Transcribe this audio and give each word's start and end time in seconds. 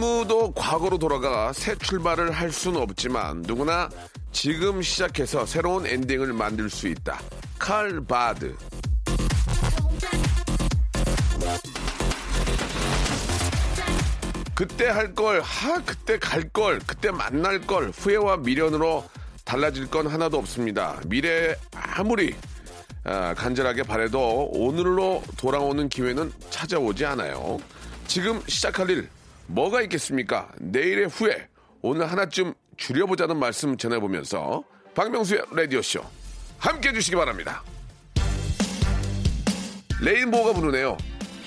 아무도 0.00 0.50
과거로 0.52 0.96
돌아가 0.96 1.52
새 1.52 1.74
출발을 1.74 2.30
할 2.30 2.50
수는 2.50 2.80
없지만 2.80 3.42
누구나 3.42 3.90
지금 4.32 4.80
시작해서 4.80 5.44
새로운 5.44 5.86
엔딩을 5.86 6.32
만들 6.32 6.70
수 6.70 6.88
있다 6.88 7.20
칼 7.58 8.00
바드 8.00 8.56
그때 14.54 14.88
할 14.88 15.14
걸, 15.14 15.42
하, 15.42 15.82
그때 15.84 16.18
갈 16.18 16.48
걸, 16.48 16.78
그때 16.86 17.10
만날 17.10 17.60
걸, 17.60 17.90
후회와 17.90 18.38
미련으로 18.38 19.04
달라질 19.44 19.86
건 19.88 20.06
하나도 20.06 20.36
없습니다. 20.38 21.00
미래에 21.06 21.56
아무리 21.74 22.34
아, 23.04 23.34
간절하게 23.34 23.82
바래도 23.84 24.50
오늘로 24.52 25.22
돌아오는 25.38 25.88
기회는 25.88 26.32
찾아오지 26.50 27.06
않아요. 27.06 27.58
지금 28.06 28.42
시작할 28.46 28.90
일, 28.90 29.08
뭐가 29.50 29.82
있겠습니까? 29.82 30.48
내일의 30.60 31.06
후회, 31.08 31.48
오늘 31.82 32.10
하나쯤 32.10 32.54
줄여보자는 32.76 33.36
말씀 33.36 33.76
전해보면서 33.76 34.62
박명수의 34.94 35.42
라디오쇼 35.52 36.00
함께 36.58 36.90
해 36.90 36.92
주시기 36.92 37.16
바랍니다. 37.16 37.62
레인보우가 40.00 40.52
부르네요. 40.52 40.96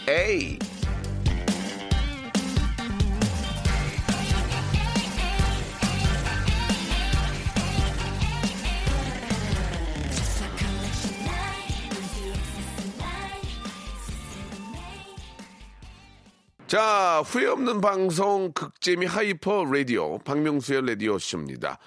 에이. 0.08 0.60
자, 16.74 17.22
후회 17.24 17.46
없는 17.46 17.82
방송 17.82 18.52
극재미 18.52 19.06
hyper 19.06 19.64
라디오 19.66 20.18
박명수의 20.18 20.88
라디오 20.88 21.20
쇼입니다. 21.20 21.78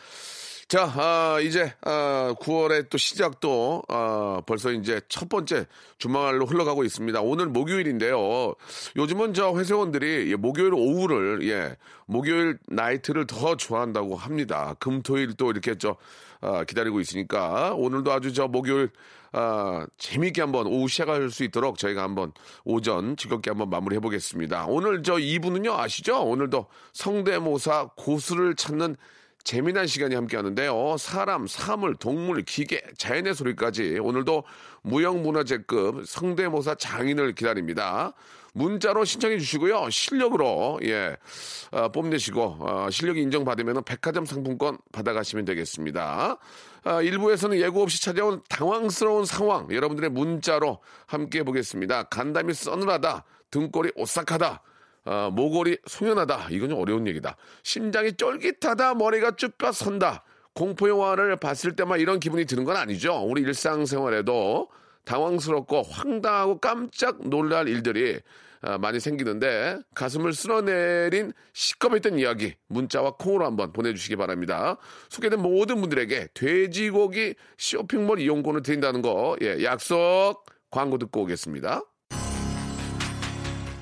자, 0.68 0.84
아, 0.96 1.40
이제 1.42 1.74
아, 1.80 2.36
9월의 2.38 2.88
또 2.88 2.96
시작도 2.96 3.82
아, 3.88 4.42
벌써 4.46 4.70
이제 4.70 5.00
첫 5.08 5.28
번째 5.28 5.66
주말로 5.98 6.46
흘러가고 6.46 6.84
있습니다. 6.84 7.20
오늘 7.20 7.46
목요일인데요. 7.46 8.54
요즘은 8.94 9.34
저 9.34 9.58
회사원들이 9.58 10.30
예, 10.30 10.36
목요일 10.36 10.72
오후를 10.72 11.48
예, 11.48 11.76
목요일 12.06 12.56
night를 12.68 13.26
더 13.26 13.56
좋아한다고 13.56 14.14
합니다. 14.14 14.76
금토일 14.78 15.34
또 15.34 15.50
이렇게 15.50 15.74
저 15.76 15.96
아, 16.40 16.62
기다리고 16.62 17.00
있으니까 17.00 17.74
오늘도 17.74 18.12
아주 18.12 18.32
저 18.32 18.46
목요일 18.46 18.90
아, 19.38 19.86
재미있게 19.98 20.40
한번 20.40 20.66
오후 20.66 20.88
시작할 20.88 21.28
수 21.28 21.44
있도록 21.44 21.76
저희가 21.76 22.02
한번 22.02 22.32
오전 22.64 23.18
즐겁게 23.18 23.50
한번 23.50 23.68
마무리해 23.68 24.00
보겠습니다. 24.00 24.64
오늘 24.66 25.02
저 25.02 25.16
2부는요 25.16 25.74
아시죠? 25.74 26.22
오늘도 26.22 26.66
성대모사 26.94 27.90
고수를 27.96 28.54
찾는 28.54 28.96
재미난 29.46 29.86
시간이 29.86 30.16
함께 30.16 30.36
하는데요. 30.36 30.96
사람, 30.98 31.46
사물, 31.46 31.94
동물, 31.94 32.42
기계, 32.42 32.82
자연의 32.98 33.32
소리까지 33.32 34.00
오늘도 34.02 34.42
무형문화재급 34.82 36.04
성대모사 36.04 36.74
장인을 36.74 37.32
기다립니다. 37.36 38.12
문자로 38.54 39.04
신청해 39.04 39.38
주시고요. 39.38 39.88
실력으로 39.88 40.80
예 40.82 41.16
어, 41.70 41.92
뽐내시고 41.92 42.56
어, 42.58 42.90
실력이 42.90 43.22
인정받으면 43.22 43.84
백화점 43.84 44.26
상품권 44.26 44.78
받아가시면 44.90 45.44
되겠습니다. 45.44 46.38
아, 46.82 47.02
일부에서는 47.02 47.60
예고 47.60 47.82
없이 47.82 48.02
찾아온 48.02 48.42
당황스러운 48.48 49.26
상황 49.26 49.70
여러분들의 49.70 50.10
문자로 50.10 50.80
함께 51.06 51.38
해보겠습니다. 51.40 52.04
간담이 52.04 52.52
서늘하다, 52.52 53.22
등골이 53.52 53.92
오싹하다. 53.94 54.60
아, 55.06 55.30
모골이 55.32 55.78
송연하다. 55.86 56.48
이건 56.50 56.70
좀 56.70 56.80
어려운 56.80 57.06
얘기다. 57.06 57.36
심장이 57.62 58.12
쫄깃하다. 58.12 58.94
머리가 58.94 59.36
쭉 59.36 59.56
뼈선다. 59.56 60.24
공포 60.52 60.88
영화를 60.88 61.36
봤을 61.36 61.76
때만 61.76 62.00
이런 62.00 62.18
기분이 62.18 62.44
드는 62.44 62.64
건 62.64 62.76
아니죠. 62.76 63.22
우리 63.24 63.42
일상생활에도 63.42 64.68
당황스럽고 65.04 65.82
황당하고 65.82 66.58
깜짝 66.58 67.28
놀랄 67.28 67.68
일들이 67.68 68.20
아, 68.62 68.78
많이 68.78 68.98
생기는데 68.98 69.78
가슴을 69.94 70.32
쓸어내린 70.32 71.32
시꺼맸던 71.52 72.18
이야기 72.18 72.54
문자와 72.68 73.12
콩으로 73.12 73.44
한번 73.46 73.72
보내주시기 73.72 74.16
바랍니다. 74.16 74.76
소개된 75.08 75.40
모든 75.40 75.80
분들에게 75.80 76.28
돼지고기 76.34 77.34
쇼핑몰 77.58 78.18
이용권을 78.18 78.62
드린다는 78.62 79.02
거 79.02 79.36
예, 79.42 79.62
약속 79.62 80.46
광고 80.70 80.98
듣고 80.98 81.22
오겠습니다. 81.22 81.82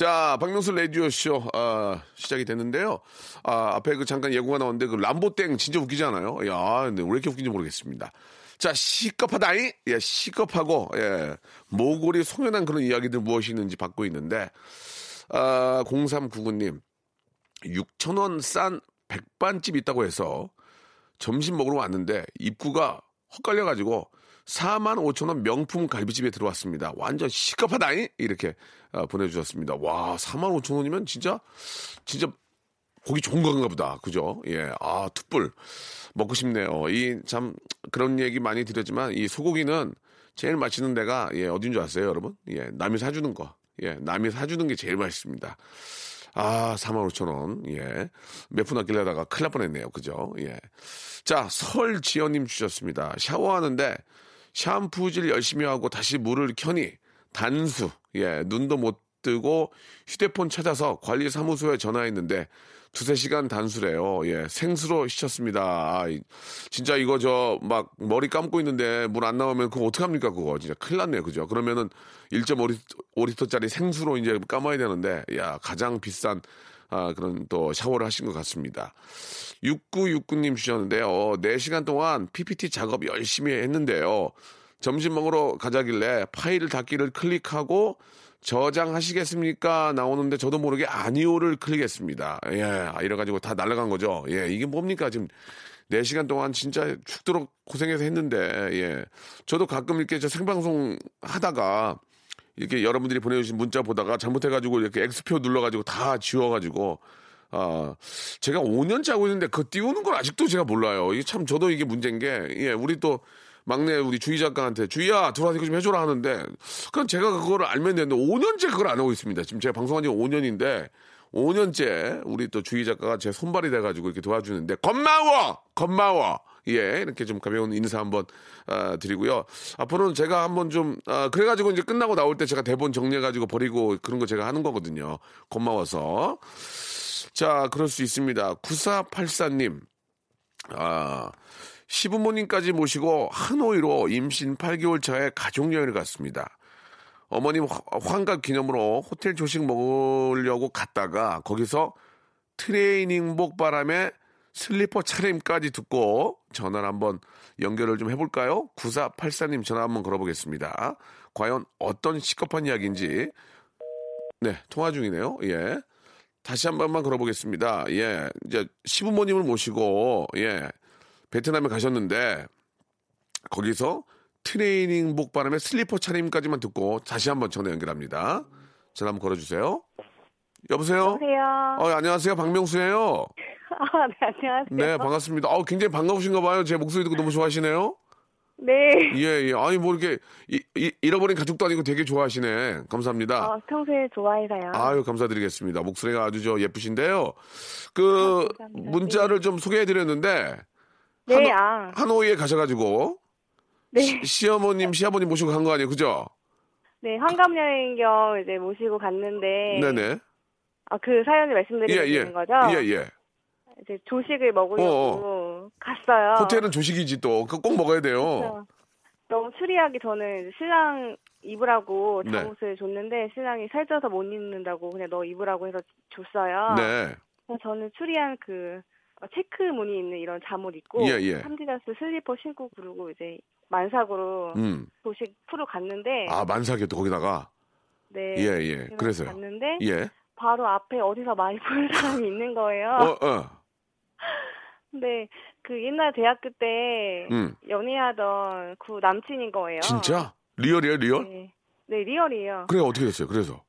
자, 0.00 0.38
박명수 0.40 0.72
라디오쇼, 0.72 1.50
아, 1.52 2.02
시작이 2.14 2.46
됐는데요. 2.46 3.00
아, 3.42 3.74
앞에 3.74 3.96
그 3.96 4.06
잠깐 4.06 4.32
예고가 4.32 4.56
나왔는데 4.56 4.86
그 4.86 4.96
람보땡 4.96 5.58
진짜 5.58 5.78
웃기지 5.78 6.02
않아요? 6.04 6.38
야, 6.46 6.84
근데 6.84 7.02
왜 7.02 7.10
이렇게 7.10 7.28
웃긴지 7.28 7.50
모르겠습니다. 7.50 8.10
자, 8.56 8.72
시겁하다잉? 8.72 9.72
예, 9.88 9.98
시겁하고, 9.98 10.88
예, 10.96 11.36
모골이 11.68 12.24
송연한 12.24 12.64
그런 12.64 12.82
이야기들 12.82 13.20
무엇이 13.20 13.50
있는지 13.50 13.76
받고 13.76 14.06
있는데, 14.06 14.48
아, 15.28 15.84
0399님, 15.86 16.80
6천원 17.64 18.40
싼 18.40 18.80
백반집 19.08 19.76
있다고 19.76 20.06
해서 20.06 20.48
점심 21.18 21.58
먹으러 21.58 21.76
왔는데 21.76 22.24
입구가 22.38 23.02
헛갈려가지고 23.36 24.10
4만 24.50 24.96
5천 24.96 25.28
원 25.28 25.42
명품 25.42 25.86
갈비집에 25.86 26.30
들어왔습니다. 26.30 26.92
완전 26.96 27.28
시급하다잉 27.28 28.08
이렇게 28.18 28.54
어, 28.92 29.06
보내주셨습니다. 29.06 29.74
와 29.76 30.16
4만 30.16 30.60
5천 30.60 30.76
원이면 30.76 31.06
진짜 31.06 31.38
진짜 32.04 32.26
고기 33.06 33.20
좋은 33.20 33.42
건가 33.42 33.68
보다. 33.68 33.98
그죠? 34.02 34.42
예. 34.46 34.70
아, 34.80 35.08
툭불. 35.14 35.52
먹고 36.14 36.34
싶네요. 36.34 36.88
이 36.90 37.20
참 37.26 37.54
그런 37.92 38.18
얘기 38.18 38.40
많이 38.40 38.64
드렸지만 38.64 39.12
이 39.12 39.28
소고기는 39.28 39.94
제일 40.34 40.56
맛있는 40.56 40.94
데가 40.94 41.30
예, 41.34 41.46
어딘 41.46 41.72
줄 41.72 41.80
아세요, 41.82 42.06
여러분? 42.08 42.34
예. 42.50 42.68
남이 42.72 42.98
사주는 42.98 43.32
거. 43.34 43.54
예. 43.82 43.94
남이 43.94 44.30
사주는 44.32 44.66
게 44.66 44.74
제일 44.74 44.96
맛있습니다. 44.96 45.56
아, 46.34 46.76
45,000원. 46.78 47.68
예. 47.76 48.10
몇 48.50 48.66
분 48.66 48.78
아끼려다가 48.78 49.24
큰일 49.24 49.44
날 49.44 49.50
뻔 49.52 49.62
했네요. 49.62 49.90
그죠? 49.90 50.32
예. 50.38 50.58
자, 51.24 51.48
설지연님 51.50 52.46
주셨습니다. 52.46 53.14
샤워하는데 53.18 53.96
샴푸질 54.54 55.28
열심히 55.30 55.64
하고 55.64 55.88
다시 55.88 56.18
물을 56.18 56.52
켜니 56.56 56.92
단수. 57.32 57.90
예. 58.16 58.42
눈도 58.46 58.76
못 58.76 59.00
뜨고 59.22 59.72
휴대폰 60.06 60.48
찾아서 60.48 60.98
관리사무소에 61.02 61.76
전화했는데 61.76 62.48
두세 62.92 63.14
시간 63.14 63.46
단수래요. 63.46 64.26
예, 64.26 64.46
생수로 64.48 65.06
씻었습니다. 65.06 65.60
아, 65.62 66.08
이- 66.08 66.20
진짜 66.70 66.96
이거 66.96 67.18
저 67.20 67.58
막 67.62 67.92
머리 67.98 68.26
감고 68.28 68.58
있는데 68.60 69.06
물 69.06 69.24
안 69.24 69.38
나오면 69.38 69.70
그거 69.70 69.84
어떡합니까 69.86 70.30
그거 70.30 70.58
진짜 70.58 70.74
큰일 70.74 70.98
났네요. 70.98 71.22
그죠? 71.22 71.46
그러면은 71.46 71.88
1.5리터짜리 72.32 73.68
생수로 73.68 74.16
이제 74.16 74.38
감아야 74.48 74.78
되는데 74.78 75.22
야, 75.36 75.58
가장 75.62 76.00
비싼 76.00 76.40
아, 76.90 77.12
그런 77.14 77.46
또 77.48 77.72
샤워를 77.72 78.04
하신 78.06 78.26
것 78.26 78.32
같습니다. 78.32 78.92
6969님 79.62 80.56
주셨는데요. 80.56 81.08
어, 81.08 81.36
4시간 81.36 81.84
동안 81.84 82.28
PPT 82.32 82.70
작업 82.70 83.06
열심히 83.06 83.52
했는데요. 83.52 84.30
점심 84.80 85.14
먹으러 85.14 85.56
가자길래 85.58 86.26
파일 86.32 86.68
닫기를 86.68 87.10
클릭하고 87.10 87.98
저장하시겠습니까? 88.40 89.92
나오는데 89.94 90.36
저도 90.38 90.58
모르게 90.58 90.86
아니오를 90.86 91.56
클릭했습니다. 91.56 92.40
예, 92.52 92.62
아, 92.62 93.02
이래가지고 93.02 93.38
다 93.38 93.54
날아간 93.54 93.90
거죠. 93.90 94.24
예, 94.28 94.48
이게 94.48 94.66
뭡니까? 94.66 95.10
지금 95.10 95.28
4시간 95.90 96.26
동안 96.26 96.52
진짜 96.52 96.96
죽도록 97.04 97.52
고생해서 97.64 98.02
했는데, 98.04 98.38
예. 98.72 99.04
저도 99.44 99.66
가끔 99.66 99.96
이렇게 99.98 100.18
저 100.18 100.28
생방송 100.28 100.98
하다가 101.20 101.98
이렇게 102.60 102.84
여러분들이 102.84 103.20
보내주신 103.20 103.56
문자 103.56 103.80
보다가 103.80 104.18
잘못해가지고 104.18 104.80
이렇게 104.80 105.02
X표 105.02 105.38
눌러가지고 105.38 105.82
다 105.82 106.18
지워가지고 106.18 106.98
아 107.52 107.94
제가 108.40 108.60
5년째 108.60 109.12
하고 109.12 109.26
있는데 109.26 109.46
그거 109.46 109.66
띄우는 109.68 110.02
걸 110.02 110.14
아직도 110.14 110.46
제가 110.46 110.64
몰라요. 110.64 111.14
이게 111.14 111.22
참 111.22 111.46
저도 111.46 111.70
이게 111.70 111.84
문제인 111.84 112.18
게 112.18 112.46
예, 112.58 112.72
우리 112.72 113.00
또 113.00 113.20
막내 113.64 113.96
우리 113.96 114.18
주희 114.18 114.38
작가한테 114.38 114.88
주희야 114.88 115.32
들어와서 115.32 115.56
이거 115.56 115.64
좀 115.64 115.74
해줘라 115.74 116.02
하는데 116.02 116.44
그럼 116.92 117.06
제가 117.06 117.30
그거를 117.40 117.64
알면 117.64 117.96
되는데 117.96 118.14
5년째 118.14 118.70
그걸 118.70 118.88
안 118.88 118.98
하고 118.98 119.10
있습니다. 119.10 119.42
지금 119.44 119.58
제가 119.58 119.72
방송한 119.72 120.04
지 120.04 120.10
5년인데 120.10 120.90
5년째 121.32 122.20
우리 122.26 122.48
또 122.48 122.62
주희 122.62 122.84
작가가 122.84 123.16
제 123.16 123.32
손발이 123.32 123.70
돼가지고 123.70 124.08
이렇게 124.08 124.20
도와주는데 124.20 124.76
고마워 124.82 125.62
고마워 125.74 126.40
예 126.76 127.00
이렇게 127.02 127.24
좀 127.24 127.38
가벼운 127.40 127.72
인사 127.72 127.98
한번 127.98 128.24
아, 128.66 128.96
드리고요. 128.96 129.44
앞으로는 129.78 130.14
제가 130.14 130.42
한번 130.44 130.70
좀 130.70 130.96
아, 131.06 131.28
그래가지고 131.30 131.70
이제 131.72 131.82
끝나고 131.82 132.14
나올 132.14 132.36
때 132.36 132.46
제가 132.46 132.62
대본 132.62 132.92
정리해가지고 132.92 133.46
버리고 133.46 133.96
그런 134.02 134.18
거 134.18 134.26
제가 134.26 134.46
하는 134.46 134.62
거거든요. 134.62 135.18
고마워서. 135.48 136.38
자 137.34 137.68
그럴 137.70 137.88
수 137.88 138.02
있습니다. 138.02 138.54
9484님. 138.56 139.80
아, 140.70 141.30
시부모님까지 141.88 142.72
모시고 142.72 143.28
하노이로 143.32 144.08
임신 144.08 144.56
8개월 144.56 145.02
차에 145.02 145.30
가족여행을 145.34 145.92
갔습니다. 145.92 146.56
어머님 147.28 147.64
화- 147.64 147.80
환갑 148.02 148.42
기념으로 148.42 149.02
호텔 149.02 149.34
조식 149.34 149.64
먹으려고 149.64 150.68
갔다가 150.68 151.40
거기서 151.40 151.94
트레이닝복 152.56 153.56
바람에 153.56 154.10
슬리퍼 154.60 155.00
차림까지 155.00 155.70
듣고 155.70 156.38
전화를 156.52 156.86
한번 156.86 157.18
연결을 157.60 157.96
좀 157.96 158.10
해볼까요? 158.10 158.68
9484님 158.76 159.64
전화 159.64 159.82
한번 159.82 160.02
걸어보겠습니다. 160.02 160.98
과연 161.32 161.64
어떤 161.78 162.20
시급한 162.20 162.66
이야기인지 162.66 163.30
네 164.42 164.56
통화 164.68 164.92
중이네요. 164.92 165.38
예. 165.44 165.80
다시 166.42 166.66
한 166.66 166.76
번만 166.76 167.02
걸어보겠습니다. 167.02 167.86
예, 167.90 168.28
이제 168.46 168.66
시부모님을 168.84 169.44
모시고 169.44 170.26
예 170.36 170.68
베트남에 171.30 171.68
가셨는데 171.68 172.46
거기서 173.50 174.04
트레이닝복 174.44 175.32
바람에 175.32 175.58
슬리퍼 175.58 175.96
차림까지만 175.96 176.60
듣고 176.60 176.98
다시 177.00 177.30
한번 177.30 177.50
전화 177.50 177.70
연결합니다. 177.70 178.44
전화 178.92 179.08
한번 179.08 179.22
걸어주세요. 179.22 179.82
여보세요. 180.70 180.98
여보세요. 181.20 181.76
어, 181.78 181.88
안녕하세요, 181.96 182.36
박명수예요. 182.36 183.26
아, 183.70 184.06
네, 184.06 184.14
안녕하세요. 184.20 184.64
네, 184.70 184.96
반갑습니다. 184.98 185.48
어, 185.48 185.64
굉장히 185.64 185.90
반가우신가 185.90 186.40
봐요. 186.40 186.64
제 186.64 186.76
목소리 186.76 187.02
듣고 187.04 187.16
너무 187.16 187.30
좋아하시네요. 187.30 187.96
네. 188.62 188.72
예, 189.16 189.48
예. 189.48 189.54
아니 189.54 189.78
뭐 189.78 189.94
이렇게 189.94 190.18
이- 190.48 190.62
이- 190.76 190.92
잃어버린 191.00 191.34
가족도 191.34 191.64
아니고 191.64 191.82
되게 191.82 192.04
좋아하시네. 192.04 192.82
감사합니다. 192.90 193.46
어, 193.46 193.60
평소에 193.66 194.08
좋아해서요. 194.14 194.72
아유 194.74 195.02
감사드리겠습니다. 195.02 195.80
목소리가 195.82 196.24
아주 196.24 196.42
저 196.42 196.60
예쁘신데요. 196.60 197.32
그 197.94 198.46
아. 198.60 198.66
문자를 198.74 199.40
좀 199.40 199.56
소개해 199.56 199.86
드렸는데 199.86 200.56
네, 201.26 201.34
하노, 201.34 201.50
아. 201.52 201.92
하노이에 201.94 202.34
가셔 202.36 202.56
가지고 202.58 203.16
네. 203.92 204.02
시, 204.02 204.20
시어머님 204.24 204.92
시아버님 204.92 205.28
모시고 205.30 205.50
간 205.52 205.64
거 205.64 205.72
아니에요, 205.72 205.88
그죠? 205.88 206.26
네, 207.00 207.16
환갑 207.16 207.56
여행 207.56 207.96
겸 207.96 208.38
이제 208.42 208.58
모시고 208.58 208.98
갔는데. 208.98 209.78
네네. 209.80 210.18
아, 210.90 210.98
그 210.98 211.22
사연을 211.24 211.50
예, 211.50 211.54
말씀드리는 211.54 212.08
예. 212.08 212.32
거죠? 212.32 212.52
예, 212.72 212.84
예. 212.90 213.06
이제 213.82 213.98
조식을 214.04 214.52
먹으려고 214.52 215.70
갔어요. 215.78 216.34
호텔은 216.40 216.70
조식이지 216.70 217.20
또. 217.20 217.46
그거 217.46 217.60
꼭 217.62 217.76
먹어야 217.76 218.00
돼요. 218.00 218.20
그래서 218.20 218.66
너무 219.28 219.50
추리하게 219.58 220.00
저는 220.02 220.52
신랑 220.58 221.16
입으라고 221.42 222.22
네. 222.26 222.32
잠옷을 222.32 222.76
줬는데 222.76 223.30
신랑이 223.32 223.68
살쪄서 223.68 224.10
못 224.10 224.24
입는다고 224.24 224.90
그냥 224.90 225.08
너 225.08 225.24
입으라고 225.24 225.68
해서 225.68 225.78
줬어요. 226.10 226.74
네. 226.76 227.14
그래서 227.46 227.62
저는 227.62 227.90
추리한 227.96 228.36
그 228.40 228.82
어, 229.22 229.26
체크 229.34 229.62
무늬 229.62 229.98
있는 229.98 230.18
이런 230.18 230.40
잠옷 230.44 230.74
입고 230.74 231.06
예, 231.06 231.20
예. 231.20 231.38
삼디다스 231.38 231.94
슬리퍼 231.98 232.34
신고 232.42 232.68
그러고 232.76 233.10
이제 233.10 233.38
만삭으로 233.68 234.54
음. 234.56 234.86
조식 235.04 235.34
프로 235.46 235.64
갔는데 235.64 236.26
아, 236.28 236.44
만삭이 236.44 236.86
또 236.88 236.96
거기다가. 236.96 237.48
네. 238.08 238.34
예, 238.38 238.60
예. 238.64 238.88
그래서. 238.98 239.24
갔는데 239.24 239.78
예. 239.82 240.08
바로 240.40 240.66
앞에 240.66 240.98
어디서 241.00 241.34
많이 241.34 241.58
본 241.60 241.88
사람이 241.92 242.26
있는 242.26 242.54
거예요. 242.54 242.88
어, 242.88 243.26
어. 243.26 243.50
근데 244.90 245.28
그 245.62 245.82
옛날 245.84 246.12
대학교 246.14 246.48
때 246.58 247.28
음. 247.30 247.54
연애하던 247.68 248.76
그 248.78 248.98
남친인 249.00 249.52
거예요. 249.52 249.80
진짜? 249.82 250.32
real이에요, 250.56 250.96
real? 250.96 251.28
네. 251.28 251.52
네, 251.86 252.04
real이에요. 252.04 252.66
그래, 252.68 252.80
어떻게 252.80 253.06
됐어요? 253.06 253.28
그래서. 253.28 253.62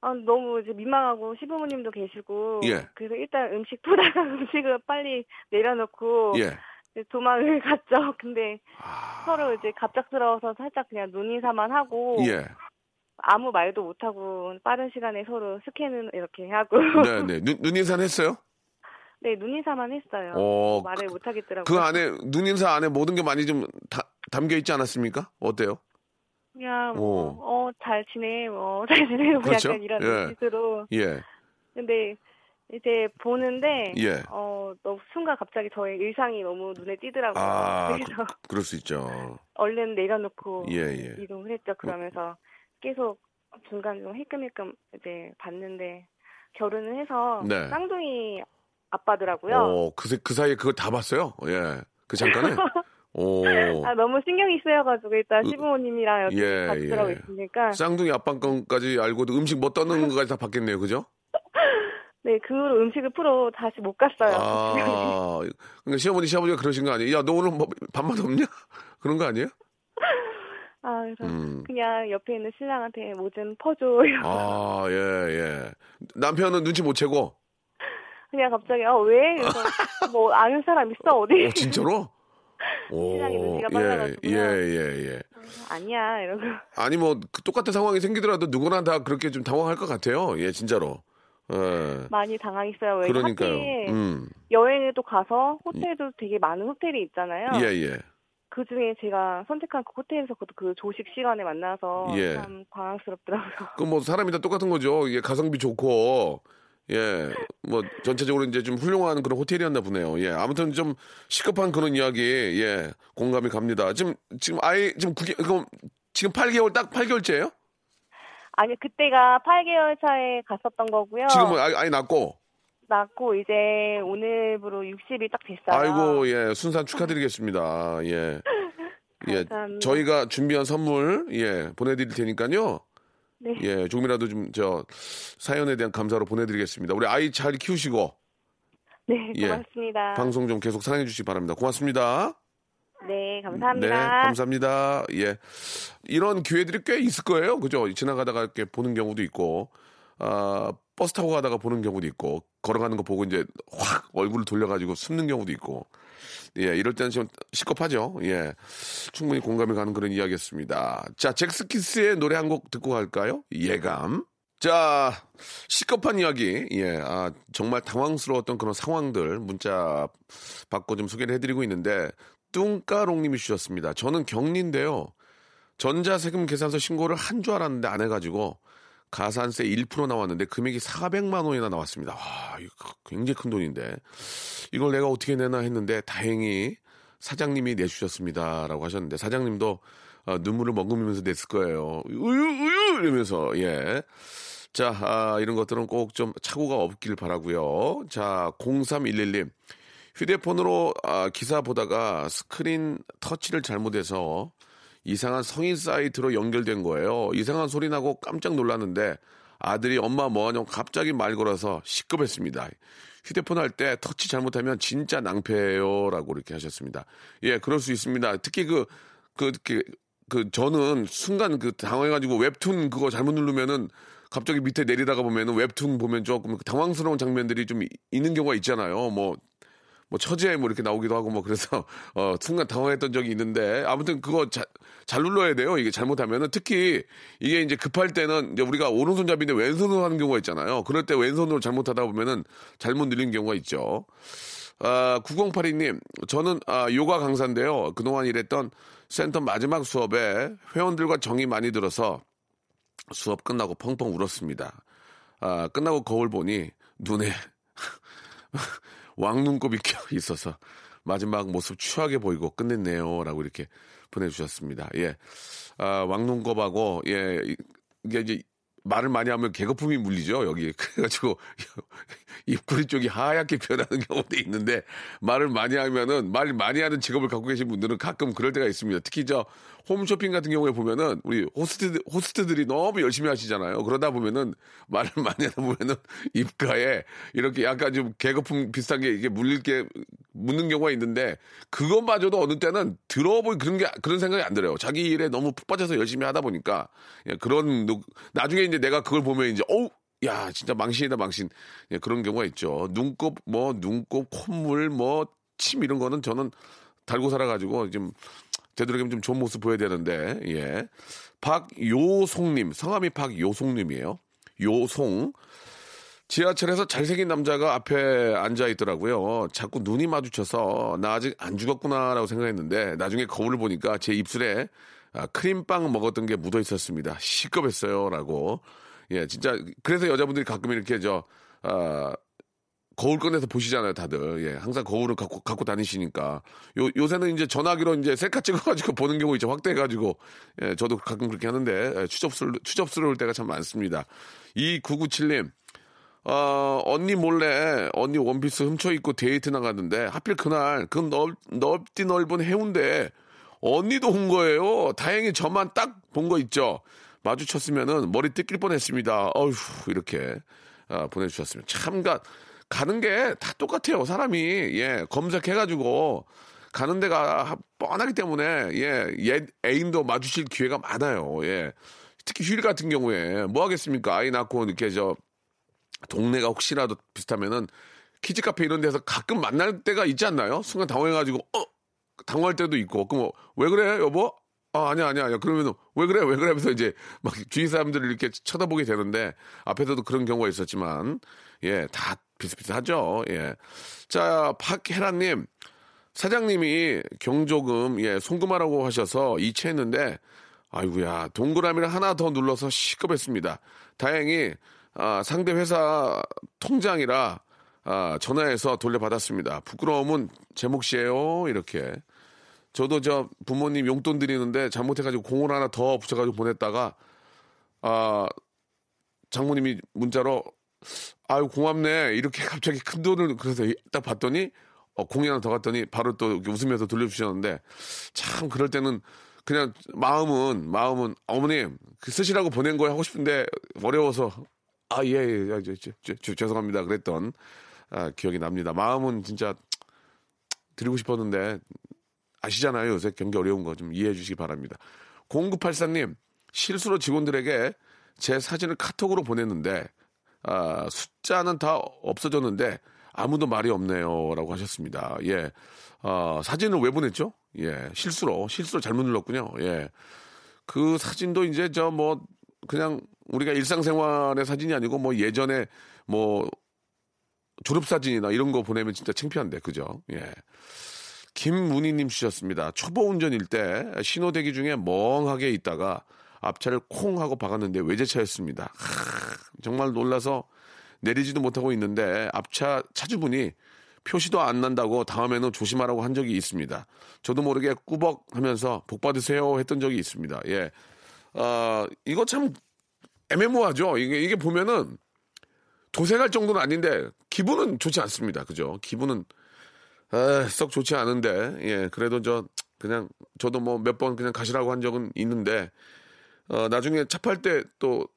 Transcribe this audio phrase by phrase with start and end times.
[0.00, 2.88] 아, 너무 이제 민망하고 시부모님도 계시고 예.
[2.94, 6.58] 그래서 일단 음식 보다가 음식을 빨리 내려놓고 예.
[7.08, 8.12] 도망을 갔죠.
[8.18, 12.44] 근데 아, 서로 이제 갑작스러워서 살짝 그냥 눈인사만 하고 예.
[13.18, 17.40] 아무 말도 못 하고 빠른 시간에 서로 스캔은 이렇게 하고 네, 네.
[17.40, 18.36] 눈, 눈인사는 했어요?
[19.20, 20.34] 네 눈인사만 했어요.
[20.36, 21.64] 어, 말을 못 하겠더라고요.
[21.64, 24.02] 그 안에, 눈인사 안에 모든 게 많이 좀 다,
[24.32, 25.30] 담겨 있지 않았습니까?
[25.38, 25.78] 어때요?
[26.52, 27.32] 그냥 오.
[27.32, 27.38] 뭐,
[27.68, 29.68] 어, 잘 지내, 뭐, 잘 지내, 뭐 그렇죠.
[29.70, 30.06] 약간 이런 예.
[30.26, 30.86] 눈빛으로.
[30.92, 31.20] 예.
[31.74, 32.16] 근데
[32.74, 34.22] 이제 보는데, 예.
[34.28, 37.42] 어, 너무 순간 갑자기 저의 일상이 너무 눈에 띄더라고요.
[37.44, 39.38] 아, 그래서 그 럴 수 있죠.
[39.54, 41.22] 얼른 내려놓고 예, 예.
[41.22, 41.74] 이동을 했죠.
[41.78, 42.36] 그러면서
[42.82, 43.18] 계속
[43.68, 46.06] 중간 중 힐끔힐끔 이제 봤는데
[46.54, 47.68] 결혼을 해서 네.
[47.68, 48.42] 쌍둥이
[48.90, 49.56] 아빠더라고요.
[49.56, 51.32] 어, 그, 사- 그 사이에 그걸 다 봤어요?
[51.46, 51.80] 예.
[52.06, 52.50] 그 잠깐에?
[53.14, 53.44] 오.
[53.86, 57.16] 아 너무 신경이 쓰여가지고 일단 시부모님이랑 이렇게 예, 같이 들어가고 예.
[57.22, 60.78] 있으니까 쌍둥이 아빠 건까지 알고도 음식 뭐 떠는 것까지 다 봤겠네요.
[60.78, 61.04] 그죠?
[62.24, 64.36] 네 그 후로 음식을 프로 다시 못 갔어요.
[64.40, 65.40] 아,
[65.84, 67.18] 그러니까 시어머니, 시아버지가 그러신 거 아니에요?
[67.18, 68.44] 야, 너 오늘 뭐 밥맛 없냐?
[69.00, 69.48] 그런 거 아니에요?
[70.82, 71.62] 아 그래서 음.
[71.64, 73.86] 그냥 옆에 있는 신랑한테 뭐 좀 퍼줘.
[74.04, 74.28] 이러고.
[74.28, 75.70] 아, 예, 예.
[76.14, 77.32] 남편은 눈치 못 채고?
[78.30, 79.36] 그냥 갑자기 어 왜?
[79.36, 79.60] 그래서
[80.12, 81.46] 뭐 아는 사람 있어 어디?
[81.46, 82.08] 어, 진짜로?
[82.90, 84.14] 오, 예.
[84.24, 85.20] 예, 예, 예.
[85.70, 86.40] 아니야 이러고
[86.76, 90.38] 아니 뭐 그 똑같은 상황이 생기더라도 누구나 다 그렇게 좀 당황할 것 같아요.
[90.38, 91.02] 예, 진짜로.
[91.52, 92.06] 예.
[92.10, 92.98] 많이 당황했어요.
[92.98, 93.54] 왜 그러니까요.
[93.88, 94.28] 음.
[94.50, 97.48] 여행을 또 가서 호텔도 되게 많은 호텔이 있잖아요.
[97.56, 97.98] 예, 예.
[98.54, 102.34] 그 중에 제가 선택한 그 호텔에서 그, 그 조식 시간에 만나서 예.
[102.34, 103.68] 참 당황스럽더라고요.
[103.78, 105.08] 그 뭐 사람이 다 똑같은 거죠.
[105.08, 106.42] 이게 가성비 좋고
[106.90, 107.30] 예,
[107.68, 110.18] 뭐 전체적으로 이제 좀 훌륭한 그런 호텔이었나 보네요.
[110.20, 110.94] 예, 아무튼 좀
[111.28, 112.20] 시급한 그런 이야기
[112.62, 113.92] 예 공감이 갑니다.
[113.94, 115.64] 지금 지금 아예 지금 그게 그럼
[116.12, 117.50] 지금 8개월 딱 8개월째예요?
[118.52, 121.26] 아니 그때가 8개월 차에 갔었던 거고요.
[121.28, 122.36] 지금은 아예, 아예 낳고
[122.92, 123.52] 낳고 이제
[124.04, 125.64] 오늘부로 60일 딱 됐어요.
[125.80, 128.04] 아이고 예 순산 축하드리겠습니다.
[128.04, 128.40] 예.
[129.28, 129.78] 예, 감사합니다.
[129.80, 132.80] 저희가 준비한 선물 예 보내드릴 테니까요.
[133.38, 133.54] 네.
[133.62, 134.84] 예, 조금이라도 좀 저
[135.38, 136.94] 사연에 대한 감사로 보내드리겠습니다.
[136.94, 138.14] 우리 아이 잘 키우시고
[139.06, 139.48] 네, 예.
[139.48, 140.14] 고맙습니다.
[140.14, 141.54] 방송 좀 계속 사랑해 주시기 바랍니다.
[141.54, 142.38] 고맙습니다.
[143.08, 143.88] 네, 감사합니다.
[143.88, 145.04] 네, 감사합니다.
[145.14, 145.36] 예.
[146.04, 147.58] 이런 기회들이 꽤 있을 거예요.
[147.58, 147.92] 그죠?
[147.92, 149.70] 지나가다가 이렇게 보는 경우도 있고,
[150.22, 155.26] 아, 버스 타고 가다가 보는 경우도 있고, 걸어가는 거 보고 이제 확 얼굴을 돌려가지고 숨는
[155.26, 155.86] 경우도 있고,
[156.58, 158.18] 예, 이럴 때는 좀 시겁하죠.
[158.22, 158.54] 예.
[159.12, 161.04] 충분히 공감이 가는 그런 이야기였습니다.
[161.16, 163.42] 자, 잭스키스의 노래 한 곡 듣고 갈까요?
[163.52, 164.24] 예감.
[164.60, 165.12] 자,
[165.68, 166.68] 시급한 이야기.
[166.72, 170.06] 예, 아, 정말 당황스러웠던 그런 상황들 문자
[170.70, 172.10] 받고 좀 소개를 해드리고 있는데,
[172.52, 173.94] 뚱까롱님이 주셨습니다.
[173.94, 175.06] 저는 경리인데요.
[175.78, 178.58] 전자세금 계산서 신고를 한 줄 알았는데 안 해가지고
[179.12, 182.14] 가산세 1% 나왔는데 금액이 400만 원이나 나왔습니다.
[182.14, 183.94] 와, 이거 굉장히 큰 돈인데
[184.72, 186.76] 이걸 내가 어떻게 내나 했는데 다행히
[187.20, 189.78] 사장님이 내주셨습니다라고 하셨는데 사장님도
[190.24, 192.02] 어, 눈물을 머금으면서 냈을 거예요.
[192.06, 194.02] 우유 우유 이러면서 예.
[194.72, 198.04] 자, 아, 이런 것들은 꼭 좀 착오가 없길 바라고요.
[198.08, 199.50] 자, 0311님.
[200.14, 204.52] 휴대폰으로 아, 기사 보다가 스크린 터치를 잘못해서
[205.04, 207.30] 이상한 성인 사이트로 연결된 거예요.
[207.34, 209.16] 이상한 소리 나고 깜짝 놀랐는데
[209.58, 212.68] 아들이 엄마 뭐하냐고 갑자기 말 걸어서 시급했습니다.
[213.24, 217.04] 휴대폰 할 때 터치 잘못하면 진짜 낭패예요 라고 이렇게 하셨습니다.
[217.44, 218.38] 예, 그럴 수 있습니다.
[218.38, 218.84] 특히 그,
[219.36, 219.82] 그, 그,
[220.28, 223.88] 그 저는 순간 그 당황해가지고 웹툰 그거 잘못 누르면은
[224.30, 229.10] 갑자기 밑에 내리다가 보면은 웹툰 보면 조금 당황스러운 장면들이 좀 이- 있는 경우가 있잖아요.
[229.10, 229.36] 뭐
[230.12, 234.50] 뭐 처제 뭐 이렇게 나오기도 하고 뭐 그래서 어 순간 당황했던 적이 있는데 아무튼 그거
[234.50, 234.62] 자,
[235.06, 235.78] 잘 눌러야 돼요.
[235.78, 237.02] 이게 잘못하면은 특히
[237.40, 240.84] 이게 이제 급할 때는 이제 우리가 오른손잡이인데 왼손으로 하는 경우가 있잖아요.
[240.84, 242.44] 그럴 때 왼손으로 잘못하다 보면은
[242.78, 244.04] 잘못 누리는 경우가 있죠.
[244.80, 247.92] 아, 9082님, 저는 아, 요가 강사인데요.
[247.94, 248.70] 그동안 일했던
[249.08, 252.20] 센터 마지막 수업에 회원들과 정이 많이 들어서
[253.12, 254.84] 수업 끝나고 펑펑 울었습니다.
[255.40, 257.32] 아, 끝나고 거울 보니 눈에
[259.16, 260.56] 왕눈곱이 껴 있어서
[261.04, 263.24] 마지막 모습 추하게 보이고 끝냈네요.
[263.24, 263.66] 라고 이렇게
[264.10, 264.88] 보내주셨습니다.
[264.96, 265.16] 예.
[265.78, 267.56] 아, 왕눈곱하고, 예, 이-
[268.04, 268.42] 이게 이제
[268.84, 270.72] 말을 많이 하면 개거품이 물리죠, 여기.
[271.18, 271.38] 그래가지고
[272.46, 274.82] 입꼬리 쪽이 하얗게 변하는 경우도 있는데
[275.20, 279.00] 말을 많이 하면은 말 많이 하는 직업을 갖고 계신 분들은 가끔 그럴 때가 있습니다.
[279.00, 279.46] 특히 저
[279.88, 283.82] 홈쇼핑 같은 경우에 보면은 우리 호스트 호스트들이 너무 열심히 하시잖아요.
[283.84, 284.54] 그러다 보면은
[284.88, 285.94] 말을 많이 하다 보면은
[286.34, 287.02] 입가에
[287.34, 289.84] 이렇게 약간 좀 개거품 비슷한 게 이게 물릴 게
[290.32, 291.36] 묻는 경우가 있는데
[291.70, 294.76] 그것마저도 어느 때는 들어볼 그런 게 그런 생각이 안 들어요.
[294.78, 296.88] 자기 일에 너무 푹 빠져서 열심히 하다 보니까
[297.28, 298.00] 예, 그런 노-
[298.32, 299.90] 나중에 이제 내가 그걸 보면 이제 어우
[300.24, 301.48] 야 진짜 망신이다 망신
[301.90, 302.88] 예, 그런 경우가 있죠.
[302.92, 305.26] 눈곱 뭐 눈곱 콧물 뭐
[305.58, 306.50] 침 이런 거는 저는
[307.06, 308.10] 달고 살아가지고 좀
[308.76, 310.88] 되도록이면 좀 좋은 모습 보여야 되는데 예
[311.40, 314.18] 박요송님 성함이 박요송님이에요.
[314.60, 315.32] 요송
[316.28, 319.48] 지하철에서 잘생긴 남자가 앞에 앉아 있더라고요.
[319.52, 324.68] 자꾸 눈이 마주쳐서 나 아직 안 죽었구나라고 생각했는데 나중에 거울을 보니까 제 입술에
[325.12, 327.18] 아, 크림빵 먹었던 게 묻어 있었습니다.
[327.20, 328.60] 시급했어요라고.
[329.10, 331.24] 예, 진짜 그래서 여자분들이 가끔 이렇게 저
[331.62, 332.14] 아,
[333.02, 334.46] 거울 꺼내서 보시잖아요, 다들.
[334.46, 336.40] 예, 항상 거울을 갖고, 갖고 다니시니까.
[336.78, 339.50] 요, 요새는 이제 전화기로 이제 셀카 찍어가지고 보는 경우 있죠.
[339.50, 340.16] 확대해가지고.
[340.62, 344.04] 예, 저도 가끔 그렇게 하는데, 예, 추접스러, 추접스러울 때가 참 많습니다.
[344.56, 345.50] 2997님,
[346.24, 352.40] 어, 언니 몰래 언니 원피스 훔쳐 입고 데이트 나갔는데, 하필 그날 그 넓, 넓디 넓은
[352.44, 353.10] 해운대
[353.60, 354.92] 언니도 온 거예요.
[354.92, 356.80] 다행히 저만 딱 본 거 있죠.
[357.24, 359.30] 마주쳤으면은 머리 뜯길 뻔 했습니다.
[359.34, 359.54] 어휴,
[359.88, 360.36] 이렇게
[360.88, 361.66] 아, 보내주셨습니다.
[361.66, 362.20] 참, 가,
[362.72, 364.04] 가는 게 다 똑같아요.
[364.04, 366.24] 사람이 예 검색해가지고
[366.72, 371.44] 가는 데가 하- 뻔하기 때문에 예, 옛 애인도 마주칠 기회가 많아요.
[371.44, 371.72] 예.
[372.24, 374.16] 특히 휴일 같은 경우에 뭐 하겠습니까?
[374.16, 375.14] 아이 낳고 이렇게 저
[376.08, 377.66] 동네가 혹시라도 비슷하면은
[378.22, 380.62] 키즈 카페 이런 데서 가끔 만날 때가 있지 않나요?
[380.62, 381.64] 순간 당황해가지고 어
[382.26, 384.32] 당황할 때도 있고 그럼 뭐, 왜 그래 여보?
[384.74, 388.30] 아 아니야 아니야 아니야 그러면 왜 그래 왜 그래 하면서 이제 막 주위 사람들을 이렇게
[388.30, 389.34] 쳐다보게 되는데
[389.66, 391.20] 앞에서도 그런 경우가 있었지만
[391.64, 393.54] 예 다 비슷비슷하죠 예
[394.12, 395.46] 자 박혜란님
[396.12, 400.18] 사장님이 경조금 예 송금하라고 하셔서 이체했는데
[400.70, 403.58] 아이구야 동그라미를 하나 더 눌러서 시급했습니다.
[403.96, 404.52] 다행히
[404.92, 406.22] 아, 상대 회사
[406.60, 407.40] 통장이라
[407.84, 409.60] 아, 전화해서 돌려받았습니다.
[409.60, 411.48] 부끄러움은 제 몫이에요.
[411.48, 411.94] 이렇게
[412.74, 416.94] 저도 저 부모님 용돈 드리는데 잘못해가지고 공을 하나 더 붙여가지고 보냈다가
[417.80, 418.26] 아
[419.30, 420.44] 장모님이 문자로
[421.28, 424.50] 아유 고맙네 이렇게 갑자기 큰 돈을 그래서 딱 봤더니
[424.94, 427.60] 어, 하나 더 갔더니 바로 또 웃으면서 돌려주셨는데
[428.12, 429.00] 참 그럴 때는
[429.44, 433.46] 그냥 마음은 마음은 어머님 그 쓰시라고 보낸 거에 하고 싶은데
[433.82, 434.30] 어려워서
[434.90, 437.32] 아 예 예 예, 예, 저, 저, 저, 죄송합니다 그랬던
[437.90, 438.72] 아, 기억이 납니다.
[438.72, 439.54] 마음은 진짜
[440.76, 441.58] 드리고 싶었는데
[442.42, 444.76] 아시잖아요 요새 경기 어려운 거 좀 이해해 주시기 바랍니다.
[445.28, 446.14] 0984님
[446.52, 447.72] 실수로 직원들에게
[448.18, 449.88] 제 사진을 카톡으로 보냈는데
[450.44, 452.78] 아, 숫자는 다 없어졌는데
[453.12, 455.16] 아무도 말이 없네요라고 하셨습니다.
[455.24, 455.50] 예.
[456.02, 457.32] 어, 사진을 왜 보냈죠?
[457.58, 457.90] 예.
[457.94, 459.52] 실수로 실수로 잘못 눌렀군요.
[459.60, 459.88] 예.
[460.66, 462.20] 그 사진도 이제 저 뭐
[462.68, 465.66] 그냥 우리가 일상생활의 사진이 아니고 뭐 예전에
[466.06, 466.48] 뭐
[467.64, 470.02] 졸업 사진이나 이런 거 보내면 진짜 창피한데 그죠?
[470.12, 470.32] 예.
[471.34, 472.72] 김문희님 주셨습니다.
[472.72, 476.04] 초보 운전일 때 신호 대기 중에 멍하게 있다가
[476.42, 478.72] 앞차를 콩 하고 박았는데 외제차였습니다.
[478.76, 480.44] 하, 정말 놀라서
[481.00, 483.52] 내리지도 못하고 있는데 앞차 차주분이
[484.04, 486.86] 표시도 안 난다고 다음에는 조심하라고 한 적이 있습니다.
[487.22, 490.40] 저도 모르게 꾸벅 하면서 복 받으세요 했던 적이 있습니다.
[490.48, 490.70] 예.
[491.34, 492.52] 아, 이거 참
[493.30, 493.96] 애매모호하죠.
[493.98, 494.98] 이게, 이게 보면은
[495.92, 498.44] 도색할 정도는 아닌데 기분은 좋지 않습니다.
[498.44, 498.78] 그죠?
[498.82, 499.24] 기분은
[500.10, 502.44] 아, 썩 좋지 않은데 예 그래도 저
[502.78, 505.70] 그냥 저도 뭐 몇 번 그냥 가시라고 한 적은 있는데
[506.52, 508.08] 어 나중에 차 팔 때 또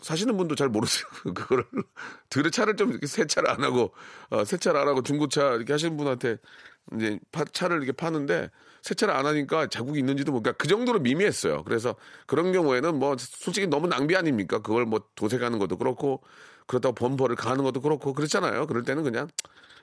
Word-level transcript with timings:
사시는 0.00 0.36
분도 0.38 0.54
잘 0.56 0.68
모르세요. 0.70 1.04
그거를 1.36 1.64
들의 2.30 2.50
차를 2.52 2.76
좀 2.76 2.90
이렇게 2.90 3.06
세차를 3.06 3.50
안 3.50 3.64
하고 3.64 3.94
어, 4.30 4.44
세차를 4.44 4.80
안 4.80 4.88
하고 4.88 5.02
중고차 5.02 5.54
이렇게 5.54 5.72
하시는 5.74 5.96
분한테 5.96 6.38
이제 6.96 7.20
파, 7.32 7.44
차를 7.44 7.78
이렇게 7.78 7.92
파는데 7.92 8.50
세차를 8.82 9.14
안 9.14 9.26
하니까 9.26 9.68
자국이 9.68 9.98
있는지도 10.00 10.32
모르니까 10.32 10.52
그 10.58 10.68
정도로 10.68 11.00
미미했어요. 11.00 11.64
그래서 11.64 11.96
그런 12.26 12.52
경우에는 12.52 12.98
뭐 12.98 13.16
솔직히 13.18 13.66
너무 13.68 13.88
낭비 13.88 14.16
아닙니까? 14.16 14.60
그걸 14.60 14.86
뭐 14.86 15.02
도색하는 15.16 15.58
것도 15.58 15.76
그렇고 15.78 16.22
그렇다고 16.66 16.94
범퍼를 16.94 17.36
가는 17.36 17.62
것도 17.64 17.80
그렇고 17.82 18.14
그렇잖아요. 18.14 18.66
그럴 18.68 18.84
때는 18.84 19.04
그냥 19.04 19.28